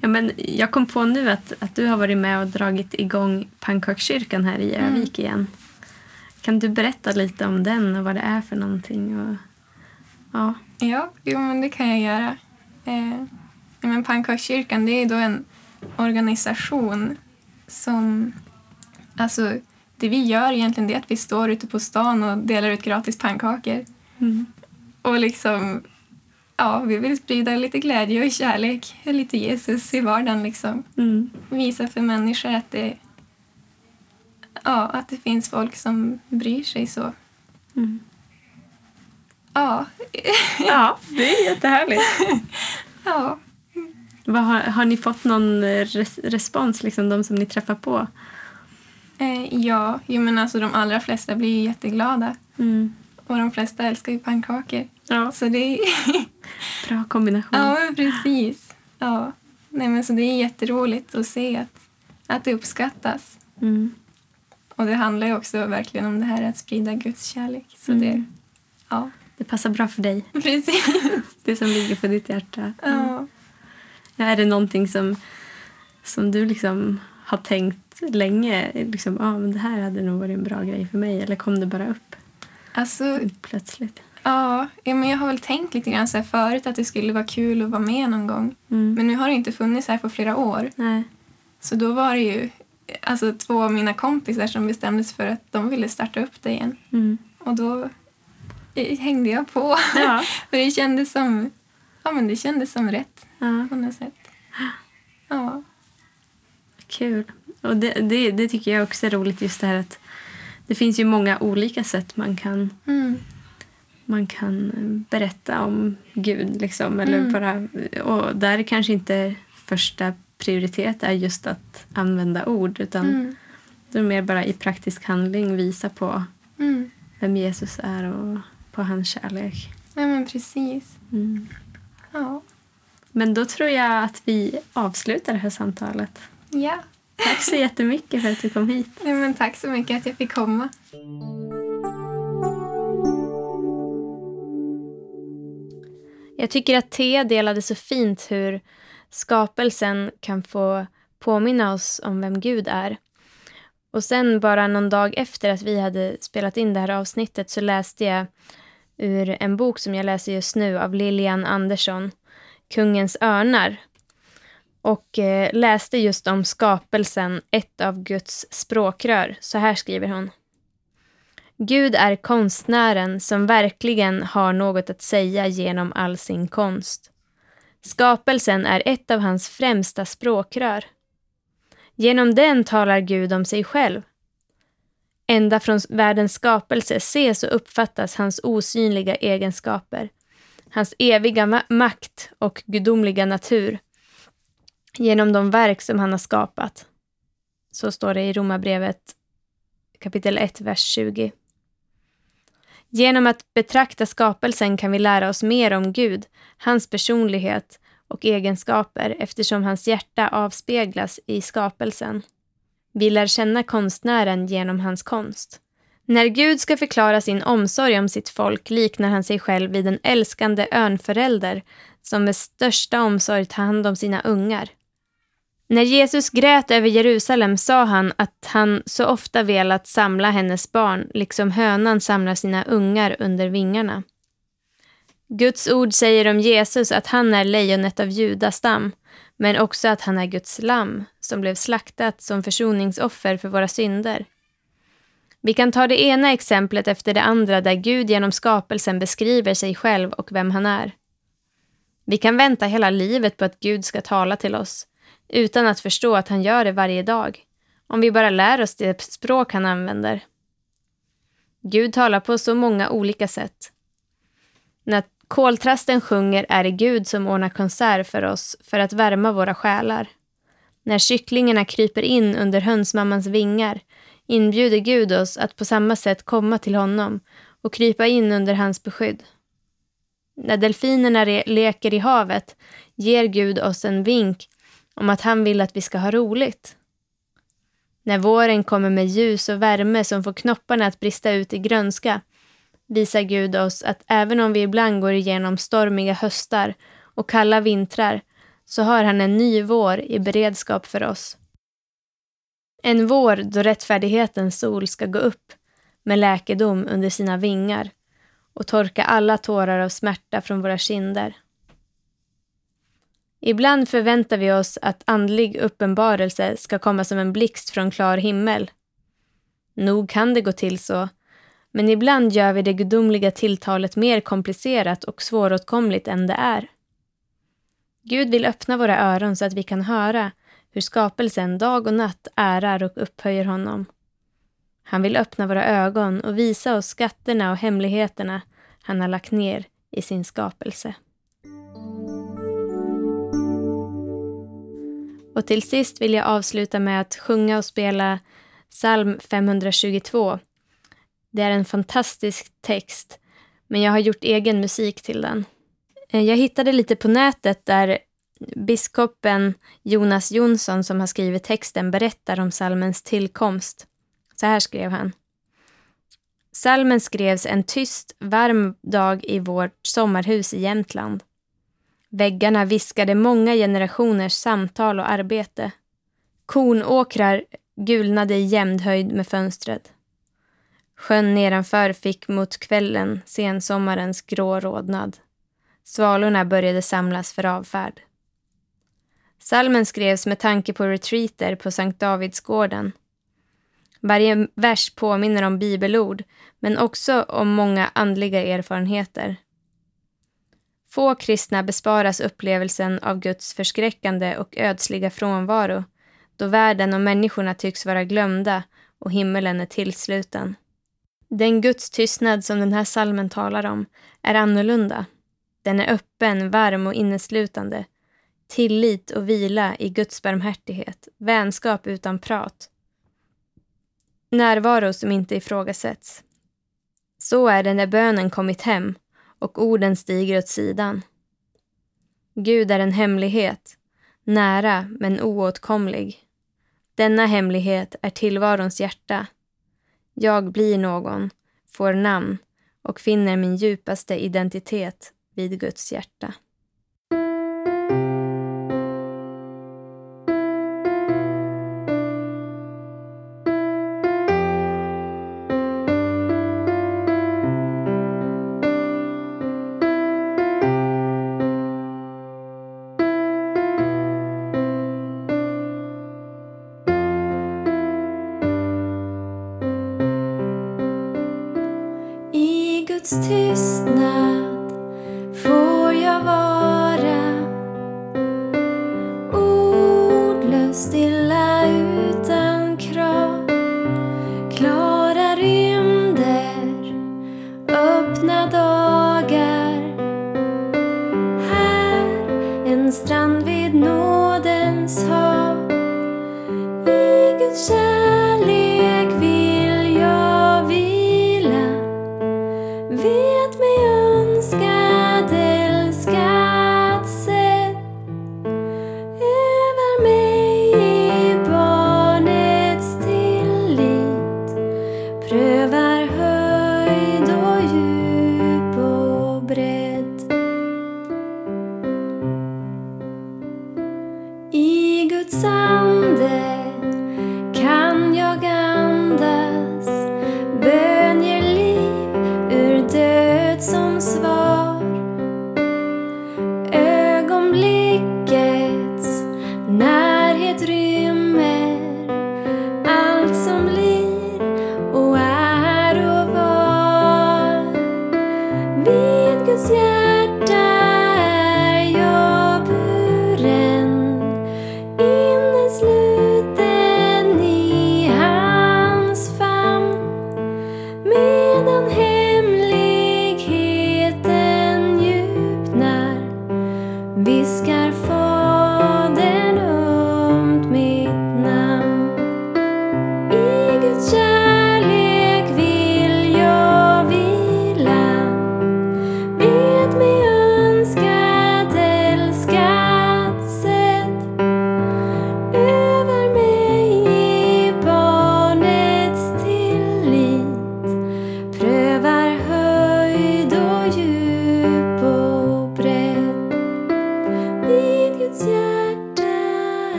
Ja, 0.00 0.08
men 0.08 0.30
jag 0.36 0.70
kom 0.70 0.86
på 0.86 1.04
nu 1.04 1.30
att, 1.30 1.52
att 1.58 1.74
du 1.74 1.86
har 1.86 1.96
varit 1.96 2.18
med 2.18 2.40
och 2.40 2.46
dragit 2.46 2.94
igång 2.94 3.48
pannkakskyrkan 3.60 4.44
här 4.44 4.58
i 4.58 4.74
Mm. 4.74 4.94
Övik 4.94 5.18
igen. 5.18 5.46
Kan 6.40 6.58
du 6.58 6.68
berätta 6.68 7.12
lite 7.12 7.46
om 7.46 7.62
den 7.62 7.96
och 7.96 8.04
vad 8.04 8.14
det 8.14 8.20
är 8.20 8.40
för 8.40 8.56
någonting? 8.56 9.20
Och, 9.20 9.36
ja. 10.32 10.54
Ja, 10.78 11.12
jo, 11.24 11.38
men 11.38 11.60
det 11.60 11.68
kan 11.68 11.88
jag 11.88 12.00
göra. 12.00 12.36
Eh, 12.84 13.24
men 13.80 14.04
Pannkakskyrkan 14.04 14.86
det 14.86 14.92
är 14.92 15.06
då 15.06 15.14
en 15.14 15.44
organisation 15.96 17.16
som... 17.66 18.32
Alltså, 19.16 19.56
det 19.96 20.08
vi 20.08 20.24
gör 20.24 20.52
egentligen 20.52 20.90
är 20.90 20.96
att 20.96 21.10
vi 21.10 21.16
står 21.16 21.50
ute 21.50 21.66
på 21.66 21.80
stan 21.80 22.22
och 22.22 22.38
delar 22.38 22.70
ut 22.70 22.82
gratis 22.82 23.18
pannkakor. 23.18 23.84
Mm. 24.18 24.46
Och 25.02 25.18
liksom... 25.18 25.82
Ja, 26.56 26.80
vi 26.80 26.98
vill 26.98 27.16
sprida 27.16 27.56
lite 27.56 27.78
glädje 27.78 28.24
och 28.24 28.32
kärlek, 28.32 28.96
lite 29.02 29.38
Jesus 29.38 29.94
i 29.94 30.00
vardagen. 30.00 30.42
Liksom. 30.42 30.82
Mm. 30.96 31.30
Visa 31.50 31.88
för 31.88 32.00
människor 32.00 32.54
att 32.54 32.70
det, 32.70 32.96
ja, 34.68 34.86
att 34.86 35.08
det 35.08 35.16
finns 35.16 35.50
folk 35.50 35.76
som 35.76 36.18
bryr 36.28 36.62
sig 36.62 36.86
så. 36.86 37.12
Mm. 37.76 38.00
Ja, 39.52 39.86
Ja, 40.58 40.98
det 41.08 41.34
är 41.34 41.44
jättehärligt. 41.44 42.02
ja. 43.04 43.38
Vad 44.24 44.42
har, 44.42 44.60
har 44.60 44.84
ni 44.84 44.96
fått 44.96 45.24
någon 45.24 45.62
res, 45.64 46.18
respons, 46.18 46.82
liksom, 46.82 47.08
de 47.08 47.24
som 47.24 47.36
ni 47.36 47.46
träffar 47.46 47.74
på? 47.74 48.06
Eh, 49.18 49.54
ja, 49.54 50.00
jo, 50.06 50.22
men 50.22 50.38
alltså 50.38 50.60
de 50.60 50.74
allra 50.74 51.00
flesta 51.00 51.34
blir 51.36 51.48
ju 51.48 51.64
jätteglada. 51.64 52.36
Mm. 52.58 52.94
Och 53.26 53.36
de 53.36 53.50
flesta 53.50 53.82
älskar 53.82 54.12
ju 54.12 54.18
pannkakor. 54.18 54.88
Ja, 55.08 55.32
Så 55.32 55.48
det 55.48 55.58
är... 55.58 55.80
bra 56.88 57.04
kombination. 57.08 57.60
ja, 57.60 57.76
men 57.84 57.94
precis. 57.94 58.74
Ja. 58.98 59.32
Nej, 59.70 59.88
men 59.88 60.04
så 60.04 60.12
det 60.12 60.22
är 60.22 60.36
jätteroligt 60.38 61.14
att 61.14 61.26
se 61.26 61.56
att, 61.56 61.80
att 62.26 62.44
det 62.44 62.54
uppskattas. 62.54 63.38
Mm. 63.60 63.94
Och 64.78 64.86
det 64.86 64.94
handlar 64.94 65.26
ju 65.26 65.36
också 65.36 65.66
verkligen 65.66 66.06
om 66.06 66.18
det 66.20 66.24
här 66.26 66.42
att 66.42 66.56
sprida 66.58 66.94
Guds 66.94 67.26
kärlek. 67.26 67.66
Så 67.78 67.92
det, 67.92 68.06
Mm. 68.08 68.26
ja, 68.88 69.10
Det 69.36 69.44
passar 69.44 69.70
bra 69.70 69.88
för 69.88 70.02
dig. 70.02 70.24
precis. 70.32 70.86
Det 71.44 71.56
som 71.56 71.66
ligger 71.66 71.96
på 71.96 72.06
ditt 72.06 72.28
hjärta. 72.28 72.72
Ja. 72.82 73.26
Är 74.16 74.36
det 74.36 74.44
någonting 74.44 74.88
som, 74.88 75.16
som 76.04 76.30
du 76.30 76.44
liksom 76.46 77.00
har 77.24 77.38
tänkt 77.38 78.00
länge? 78.14 78.72
Liksom, 78.74 79.20
ah, 79.20 79.38
men 79.38 79.52
det 79.52 79.58
här 79.58 79.80
hade 79.82 80.02
nog 80.02 80.20
varit 80.20 80.38
en 80.38 80.44
bra 80.44 80.62
grej 80.62 80.86
för 80.90 80.98
mig. 80.98 81.22
Eller 81.22 81.36
kom 81.36 81.60
det 81.60 81.66
bara 81.66 81.88
upp 81.88 82.16
Alltså, 82.72 83.20
plötsligt? 83.42 84.00
ja, 84.22 84.66
ja, 84.84 84.94
men 84.94 85.08
jag 85.08 85.18
har 85.18 85.26
väl 85.26 85.38
tänkt 85.38 85.74
lite 85.74 85.90
grann 85.90 86.08
så 86.08 86.22
förut 86.22 86.66
att 86.66 86.76
det 86.76 86.84
skulle 86.84 87.12
vara 87.12 87.24
kul 87.24 87.62
att 87.62 87.70
vara 87.70 87.80
med 87.82 88.10
någon 88.10 88.26
gång. 88.26 88.54
Mm. 88.70 88.94
Men 88.94 89.06
nu 89.06 89.14
har 89.14 89.28
det 89.28 89.34
inte 89.34 89.52
funnits 89.52 89.88
här 89.88 89.98
på 89.98 90.08
flera 90.10 90.36
år. 90.36 90.70
Nej. 90.76 91.02
Så 91.60 91.74
då 91.74 91.92
var 91.92 92.14
det 92.14 92.20
ju 92.22 92.48
alltså, 93.02 93.32
två 93.32 93.62
av 93.62 93.72
mina 93.72 93.94
kompisar 93.94 94.46
som 94.46 94.66
bestämde 94.66 95.04
sig 95.04 95.16
för 95.16 95.26
att 95.26 95.52
de 95.52 95.68
ville 95.68 95.88
starta 95.88 96.20
upp 96.20 96.42
det 96.42 96.50
igen. 96.50 96.76
Mm. 96.92 97.18
Och 97.38 97.54
då 97.54 97.88
eh, 98.74 98.98
hängde 98.98 99.30
jag 99.30 99.52
på. 99.52 99.76
Ja. 99.96 100.22
för 100.50 100.56
det 100.56 100.70
kändes 100.70 101.12
som, 101.12 101.50
ja, 102.02 102.12
men 102.12 102.28
det 102.28 102.36
kändes 102.36 102.72
som 102.72 102.90
rätt 102.90 103.26
ja. 103.38 103.66
på 103.68 103.76
något 103.76 103.94
sätt. 103.94 104.14
Ja. 105.28 105.62
Kul. 106.86 107.24
Och 107.60 107.76
det, 107.76 107.90
det, 107.92 108.30
det 108.30 108.48
tycker 108.48 108.70
jag 108.74 108.82
också 108.82 109.06
är 109.06 109.10
roligt 109.10 109.42
just 109.42 109.60
det 109.60 109.66
här 109.66 109.76
att 109.76 109.98
det 110.66 110.74
finns 110.74 110.98
ju 111.00 111.04
många 111.04 111.38
olika 111.38 111.84
sätt 111.84 112.16
man 112.16 112.36
kan, 112.36 112.70
Mm. 112.86 113.16
man 114.04 114.26
kan 114.26 114.70
eh, 114.70 115.10
berätta 115.10 115.60
om 115.64 115.96
Gud. 116.14 116.60
Liksom, 116.60 117.00
eller 117.00 117.18
Mm. 117.18 117.32
bara, 117.32 117.68
och 118.02 118.36
där 118.36 118.62
kanske 118.62 118.92
inte 118.92 119.34
första 119.66 120.12
prioritet 120.38 121.02
är 121.02 121.12
just 121.12 121.46
att 121.46 121.86
använda 121.92 122.46
ord 122.46 122.80
utan 122.80 123.06
Mm. 123.08 123.36
det 123.90 123.98
är 123.98 124.02
mer 124.02 124.22
bara 124.22 124.44
i 124.44 124.52
praktisk 124.52 125.04
handling 125.04 125.56
visa 125.56 125.88
på 125.88 126.24
Mm. 126.58 126.90
vem 127.20 127.36
Jesus 127.36 127.80
är 127.82 128.04
och 128.04 128.38
på 128.72 128.82
hans 128.82 129.08
kärlek. 129.08 129.54
Ja, 129.94 130.06
men 130.06 130.26
precis. 130.26 130.96
Mm. 131.12 131.48
Ja. 132.12 132.42
Men 133.12 133.34
då 133.34 133.44
tror 133.44 133.68
jag 133.68 134.04
att 134.04 134.22
vi 134.24 134.58
avslutar 134.72 135.32
det 135.32 135.38
här 135.38 135.50
samtalet. 135.50 136.20
ja. 136.50 136.78
Tack 137.16 137.42
så 137.42 137.56
jättemycket 137.56 138.22
för 138.22 138.30
att 138.32 138.42
du 138.42 138.50
kom 138.50 138.68
hit. 138.68 138.88
ja 139.04 139.14
men 139.14 139.34
tack 139.34 139.56
så 139.56 139.68
mycket 139.68 139.96
att 139.96 140.06
jag 140.06 140.16
fick 140.16 140.32
komma. 140.32 140.68
Jag 146.36 146.50
tycker 146.50 146.78
att 146.78 146.90
Thea 146.90 147.24
delade 147.24 147.62
så 147.62 147.74
fint 147.74 148.26
hur 148.30 148.60
skapelsen 149.10 150.10
kan 150.20 150.42
få 150.42 150.86
påminna 151.18 151.72
oss 151.72 152.00
om 152.04 152.20
vem 152.20 152.40
Gud 152.40 152.68
är. 152.68 152.96
Och 153.90 154.04
sen 154.04 154.40
bara 154.40 154.66
någon 154.66 154.88
dag 154.88 155.14
efter 155.16 155.50
att 155.50 155.62
vi 155.62 155.80
hade 155.80 156.16
spelat 156.20 156.56
in 156.56 156.74
det 156.74 156.80
här 156.80 156.90
avsnittet 156.90 157.50
så 157.50 157.60
läste 157.60 158.04
jag 158.04 158.26
ur 158.96 159.36
en 159.40 159.56
bok 159.56 159.78
som 159.78 159.94
jag 159.94 160.06
läser 160.06 160.32
just 160.32 160.56
nu 160.56 160.78
av 160.78 160.94
Lilian 160.94 161.44
Andersson, 161.44 162.10
Kungens 162.74 163.16
örnar. 163.20 163.76
Och 164.82 165.18
eh, 165.18 165.50
läste 165.52 165.98
just 165.98 166.26
om 166.26 166.44
skapelsen, 166.44 167.40
ett 167.50 167.80
av 167.80 168.02
Guds 168.02 168.46
språkrör. 168.50 169.36
Så 169.40 169.58
här 169.58 169.74
skriver 169.74 170.08
hon. 170.08 170.30
Gud 171.56 171.94
är 171.94 172.16
konstnären 172.16 173.20
som 173.20 173.46
verkligen 173.46 174.22
har 174.22 174.52
något 174.52 174.90
att 174.90 175.02
säga 175.02 175.46
genom 175.46 175.92
all 175.94 176.16
sin 176.16 176.48
konst. 176.48 177.10
Skapelsen 177.82 178.66
är 178.66 178.82
ett 178.86 179.10
av 179.10 179.20
hans 179.20 179.48
främsta 179.48 180.04
språkrör. 180.04 180.84
Genom 181.94 182.34
den 182.34 182.64
talar 182.64 183.00
Gud 183.00 183.32
om 183.32 183.44
sig 183.44 183.64
själv. 183.64 184.02
Ända 185.26 185.60
från 185.60 185.80
världens 185.88 186.32
skapelse 186.32 186.96
ses 186.96 187.42
och 187.42 187.54
uppfattas 187.54 188.14
hans 188.14 188.40
osynliga 188.42 189.14
egenskaper, 189.14 190.08
hans 190.70 190.94
eviga 190.98 191.46
ma- 191.46 191.64
makt 191.68 192.30
och 192.38 192.62
gudomliga 192.66 193.26
natur 193.26 193.78
genom 194.98 195.32
de 195.32 195.50
verk 195.50 195.82
som 195.82 195.98
han 195.98 196.10
har 196.10 196.18
skapat. 196.18 196.86
Så 197.70 197.92
står 197.92 198.14
det 198.14 198.22
i 198.22 198.32
Romarbrevet 198.32 199.14
kapitel 199.98 200.38
1, 200.38 200.60
vers 200.60 200.80
20. 200.80 201.32
Genom 202.90 203.26
att 203.26 203.54
betrakta 203.54 204.06
skapelsen 204.06 204.76
kan 204.76 204.92
vi 204.92 204.98
lära 204.98 205.28
oss 205.28 205.42
mer 205.42 205.72
om 205.72 205.92
Gud, 205.92 206.26
hans 206.58 206.90
personlighet 206.90 207.80
och 208.08 208.24
egenskaper 208.24 209.16
eftersom 209.18 209.64
hans 209.64 209.88
hjärta 209.88 210.28
avspeglas 210.28 211.20
i 211.26 211.40
skapelsen. 211.40 212.22
Vi 212.92 213.10
lär 213.10 213.26
känna 213.26 213.62
konstnären 213.62 214.46
genom 214.46 214.80
hans 214.80 215.02
konst. 215.02 215.60
När 216.04 216.26
Gud 216.26 216.60
ska 216.60 216.76
förklara 216.76 217.20
sin 217.20 217.42
omsorg 217.42 217.98
om 217.98 218.08
sitt 218.08 218.28
folk 218.28 218.70
liknar 218.70 219.08
han 219.08 219.24
sig 219.24 219.38
själv 219.38 219.70
vid 219.70 219.86
en 219.86 219.98
älskande 220.02 220.66
örnförälder 220.72 221.62
som 222.02 222.24
med 222.24 222.36
största 222.36 223.02
omsorg 223.02 223.46
tar 223.46 223.62
hand 223.62 223.86
om 223.86 223.96
sina 223.96 224.20
ungar. 224.20 224.68
När 225.70 225.82
Jesus 225.82 226.30
grät 226.30 226.70
över 226.70 226.88
Jerusalem 226.88 227.56
sa 227.56 227.84
han 227.84 228.12
att 228.16 228.46
han 228.46 228.82
så 228.86 229.06
ofta 229.06 229.42
velat 229.42 229.86
samla 229.86 230.30
hennes 230.30 230.72
barn, 230.72 231.10
liksom 231.14 231.50
hönan 231.50 232.00
samlar 232.00 232.34
sina 232.34 232.64
ungar 232.64 233.16
under 233.18 233.48
vingarna. 233.48 234.02
Guds 235.28 235.68
ord 235.68 235.92
säger 235.92 236.30
om 236.30 236.40
Jesus 236.40 236.92
att 236.92 237.06
han 237.06 237.34
är 237.34 237.44
lejonet 237.44 238.00
av 238.00 238.08
judastam, 238.08 238.92
men 239.36 239.60
också 239.60 239.88
att 239.88 240.00
han 240.00 240.18
är 240.18 240.26
Guds 240.26 240.62
lamm 240.62 241.04
som 241.20 241.40
blev 241.40 241.54
slaktat 241.54 242.22
som 242.22 242.42
försoningsoffer 242.42 243.36
för 243.36 243.48
våra 243.48 243.68
synder. 243.68 244.24
Vi 245.40 245.54
kan 245.54 245.72
ta 245.72 245.86
det 245.86 246.02
ena 246.02 246.32
exemplet 246.32 246.88
efter 246.88 247.14
det 247.14 247.22
andra 247.22 247.60
där 247.60 247.74
Gud 247.74 248.10
genom 248.10 248.32
skapelsen 248.32 248.98
beskriver 248.98 249.54
sig 249.54 249.74
själv 249.74 250.12
och 250.12 250.32
vem 250.32 250.50
han 250.50 250.66
är. 250.66 250.92
Vi 252.04 252.16
kan 252.16 252.36
vänta 252.36 252.66
hela 252.66 252.90
livet 252.90 253.36
på 253.36 253.44
att 253.44 253.60
Gud 253.60 253.84
ska 253.84 254.00
tala 254.00 254.36
till 254.36 254.54
oss, 254.54 254.86
utan 255.28 255.66
att 255.66 255.80
förstå 255.80 256.16
att 256.16 256.28
han 256.28 256.42
gör 256.42 256.64
det 256.64 256.72
varje 256.72 257.02
dag, 257.02 257.44
om 257.86 258.00
vi 258.00 258.10
bara 258.10 258.30
lär 258.30 258.60
oss 258.60 258.74
det 258.74 259.00
språk 259.00 259.52
han 259.52 259.66
använder. 259.66 260.24
Gud 261.62 261.92
talar 261.92 262.20
på 262.20 262.38
så 262.38 262.54
många 262.54 262.90
olika 262.90 263.28
sätt. 263.28 263.72
När 264.84 265.02
koltrasten 265.28 266.00
sjunger 266.00 266.46
är 266.48 266.64
det 266.64 266.70
Gud 266.70 267.06
som 267.06 267.26
ordnar 267.26 267.48
konsert 267.48 268.06
för 268.06 268.22
oss 268.22 268.56
för 268.64 268.78
att 268.78 268.92
värma 268.92 269.32
våra 269.32 269.54
själar. 269.54 270.08
När 270.82 270.98
kycklingarna 270.98 271.64
kryper 271.64 272.02
in 272.02 272.36
under 272.36 272.60
hönsmammans 272.60 273.26
vingar 273.26 273.80
inbjuder 274.26 274.78
Gud 274.78 275.12
oss 275.12 275.36
att 275.36 275.56
på 275.56 275.64
samma 275.64 275.96
sätt 275.96 276.22
komma 276.22 276.58
till 276.58 276.74
honom 276.74 277.20
och 277.62 277.74
krypa 277.74 278.06
in 278.06 278.32
under 278.32 278.54
hans 278.54 278.82
beskydd. 278.82 279.22
När 280.36 280.56
delfinerna 280.56 281.24
leker 281.46 281.94
i 281.94 281.98
havet 281.98 282.56
ger 282.94 283.24
Gud 283.24 283.58
oss 283.58 283.84
en 283.84 284.02
vink 284.02 284.48
om 284.98 285.10
att 285.10 285.20
han 285.20 285.44
vill 285.44 285.60
att 285.60 285.76
vi 285.76 285.80
ska 285.80 285.98
ha 285.98 286.10
roligt. 286.10 286.76
När 288.02 288.18
våren 288.18 288.64
kommer 288.64 288.90
med 288.90 289.06
ljus 289.06 289.48
och 289.48 289.62
värme 289.62 290.04
som 290.04 290.24
får 290.24 290.32
knopparna 290.32 290.86
att 290.86 291.00
brista 291.00 291.32
ut 291.32 291.52
i 291.52 291.58
grönska 291.58 292.20
visar 292.86 293.22
Gud 293.22 293.56
oss 293.56 293.82
att 293.82 294.02
även 294.06 294.40
om 294.40 294.52
vi 294.52 294.62
ibland 294.62 295.00
går 295.00 295.12
igenom 295.12 295.58
stormiga 295.58 296.12
höstar 296.12 296.74
och 297.00 297.30
kalla 297.30 297.60
vintrar 297.60 298.20
så 298.64 298.82
har 298.82 299.04
han 299.04 299.20
en 299.20 299.36
ny 299.36 299.62
vår 299.62 300.00
i 300.00 300.18
beredskap 300.18 300.86
för 300.86 301.02
oss. 301.02 301.36
En 302.82 303.06
vår 303.06 303.36
då 303.36 303.62
rättfärdighetens 303.62 304.58
sol 304.58 304.86
ska 304.86 305.06
gå 305.06 305.18
upp 305.18 305.52
med 306.02 306.18
läkedom 306.18 306.86
under 306.90 307.10
sina 307.10 307.36
vingar 307.36 307.90
och 308.54 308.66
torka 308.66 309.04
alla 309.04 309.38
tårar 309.38 309.78
av 309.78 309.88
smärta 309.88 310.40
från 310.40 310.62
våra 310.62 310.78
kinder. 310.78 311.36
Ibland 313.40 313.88
förväntar 313.88 314.36
vi 314.36 314.52
oss 314.52 314.78
att 314.82 315.02
andlig 315.04 315.56
uppenbarelse 315.56 316.56
ska 316.56 316.78
komma 316.78 317.04
som 317.04 317.18
en 317.18 317.32
blixt 317.32 317.70
från 317.70 317.90
klar 317.90 318.16
himmel. 318.16 318.70
Nog 319.74 320.10
kan 320.10 320.34
det 320.34 320.40
gå 320.40 320.52
till 320.52 320.78
så, 320.78 321.08
men 321.72 321.88
ibland 321.88 322.32
gör 322.32 322.52
vi 322.52 322.62
det 322.62 322.72
gudomliga 322.72 323.30
tilltalet 323.30 323.96
mer 323.96 324.20
komplicerat 324.20 325.04
och 325.04 325.22
svåråtkomligt 325.22 326.08
än 326.08 326.26
det 326.26 326.34
är. 326.34 326.68
Gud 328.02 328.30
vill 328.30 328.46
öppna 328.46 328.76
våra 328.76 328.98
öron 328.98 329.36
så 329.36 329.44
att 329.44 329.52
vi 329.52 329.62
kan 329.62 329.82
höra 329.82 330.32
hur 330.70 330.80
skapelsen 330.80 331.58
dag 331.58 331.86
och 331.86 331.94
natt 331.94 332.28
ärar 332.36 332.82
och 332.82 332.92
upphöjer 332.96 333.44
honom. 333.44 333.86
Han 334.82 335.02
vill 335.02 335.16
öppna 335.16 335.46
våra 335.46 335.64
ögon 335.64 336.20
och 336.20 336.38
visa 336.38 336.76
oss 336.76 336.86
skatterna 336.86 337.50
och 337.50 337.56
hemligheterna 337.56 338.42
han 338.82 339.00
har 339.00 339.08
lagt 339.08 339.30
ner 339.30 339.64
i 339.90 340.02
sin 340.02 340.24
skapelse. 340.24 340.94
Och 345.38 345.46
till 345.46 345.62
sist 345.62 346.00
vill 346.00 346.14
jag 346.14 346.26
avsluta 346.26 346.78
med 346.78 347.00
att 347.00 347.16
sjunga 347.16 347.58
och 347.58 347.64
spela 347.64 348.18
psalm 348.70 349.18
522. 349.30 350.38
Det 351.32 351.42
är 351.42 351.50
en 351.50 351.64
fantastisk 351.64 352.52
text, 352.60 353.18
men 353.68 353.82
jag 353.82 353.92
har 353.92 353.98
gjort 353.98 354.24
egen 354.24 354.60
musik 354.60 355.02
till 355.02 355.20
den. 355.20 355.44
Eh, 356.08 356.22
jag 356.22 356.36
hittade 356.36 356.72
lite 356.72 356.96
på 356.96 357.08
nätet 357.08 357.66
där 357.66 357.98
biskopen 358.56 359.54
Jonas 359.82 360.32
Jonsson 360.32 360.84
som 360.84 361.00
har 361.00 361.06
skrivit 361.06 361.44
texten 361.44 361.90
berättar 361.90 362.40
om 362.40 362.50
psalmens 362.50 363.02
tillkomst. 363.02 363.86
Så 364.36 364.46
här 364.46 364.60
skrev 364.60 364.90
han. 364.90 365.12
Salmen 366.52 367.00
skrevs 367.00 367.46
en 367.46 367.62
tyst, 367.62 368.16
varm 368.20 368.74
dag 368.82 369.24
i 369.24 369.38
vårt 369.38 369.78
sommarhus 369.82 370.54
i 370.54 370.60
Jämtland. 370.60 371.22
Väggarna 372.10 372.64
viskade 372.64 373.14
många 373.14 373.54
generationers 373.54 374.32
samtal 374.32 375.00
och 375.00 375.10
arbete. 375.10 375.72
Kornåkrar 376.46 377.44
gulnade 377.76 378.34
i 378.34 378.44
jämnhöjd 378.44 379.12
med 379.12 379.26
fönstret. 379.26 379.92
Sjön 380.96 381.34
nedanför 381.34 381.92
fick 381.92 382.28
mot 382.28 382.56
kvällen 382.56 383.20
sensommarens 383.26 384.22
grå 384.22 384.60
rodnad. 384.60 385.16
Svalorna 385.84 386.44
började 386.44 386.82
samlas 386.82 387.32
för 387.32 387.46
avfärd. 387.46 388.00
Salmen 389.38 389.86
skrevs 389.86 390.26
med 390.26 390.38
tanke 390.38 390.72
på 390.72 390.86
retreater 390.86 391.54
på 391.54 391.70
Sankt 391.70 392.00
Davidsgården. 392.00 392.92
Varje 394.00 394.48
vers 394.54 394.90
påminner 394.94 395.42
om 395.42 395.58
bibelord, 395.58 396.24
men 396.58 396.78
också 396.78 397.22
om 397.22 397.48
många 397.48 397.90
andliga 397.94 398.42
erfarenheter. 398.42 399.36
Få 400.90 401.14
kristna 401.14 401.62
besparas 401.62 402.20
upplevelsen 402.20 402.98
av 402.98 403.20
Guds 403.20 403.54
förskräckande 403.54 404.36
och 404.36 404.56
ödsliga 404.56 405.10
frånvaro, 405.10 405.84
då 406.36 406.46
världen 406.46 406.94
och 406.94 407.00
människorna 407.00 407.54
tycks 407.54 407.86
vara 407.86 408.04
glömda 408.04 408.62
och 408.98 409.12
himmelen 409.12 409.60
är 409.60 409.66
tillsluten. 409.66 410.56
Den 411.30 411.60
Guds 411.60 411.90
tystnad 411.90 412.44
som 412.44 412.60
den 412.60 412.72
här 412.72 412.84
salmen 412.84 413.30
talar 413.30 413.66
om 413.66 413.86
är 414.22 414.34
annorlunda. 414.34 415.06
Den 415.64 415.80
är 415.80 415.92
öppen, 415.92 416.50
varm 416.50 416.86
och 416.86 416.94
inneslutande. 416.94 417.84
Tillit 418.48 419.10
och 419.10 419.28
vila 419.28 419.76
i 419.78 419.88
Guds 419.88 420.22
barmhärtighet, 420.22 421.08
vänskap 421.18 421.86
utan 421.86 422.18
prat. 422.18 422.70
Närvaro 424.30 424.92
som 424.92 425.12
inte 425.12 425.36
ifrågasätts. 425.36 426.24
Så 427.18 427.48
är 427.48 427.62
det 427.62 427.74
när 427.74 427.86
bönen 427.86 428.30
kommit 428.30 428.62
hem 428.62 428.94
och 429.38 429.62
orden 429.62 429.96
stiger 429.96 430.38
åt 430.38 430.48
sidan. 430.48 431.02
Gud 432.34 432.70
är 432.70 432.78
en 432.78 432.92
hemlighet, 432.92 433.76
nära 434.24 434.88
men 435.00 435.20
oåtkomlig. 435.20 436.18
Denna 436.94 437.26
hemlighet 437.26 437.96
är 438.02 438.10
tillvarons 438.10 438.80
hjärta. 438.80 439.26
Jag 440.14 440.52
blir 440.52 440.78
någon, 440.78 441.30
får 441.66 441.92
namn 441.92 442.38
och 442.82 443.00
finner 443.00 443.36
min 443.36 443.56
djupaste 443.56 444.24
identitet 444.24 445.12
vid 445.34 445.60
Guds 445.60 445.92
hjärta. 445.92 446.34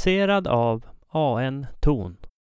Producerad 0.00 0.46
av 0.46 0.84
AN 1.10 1.66
Ton. 1.80 2.16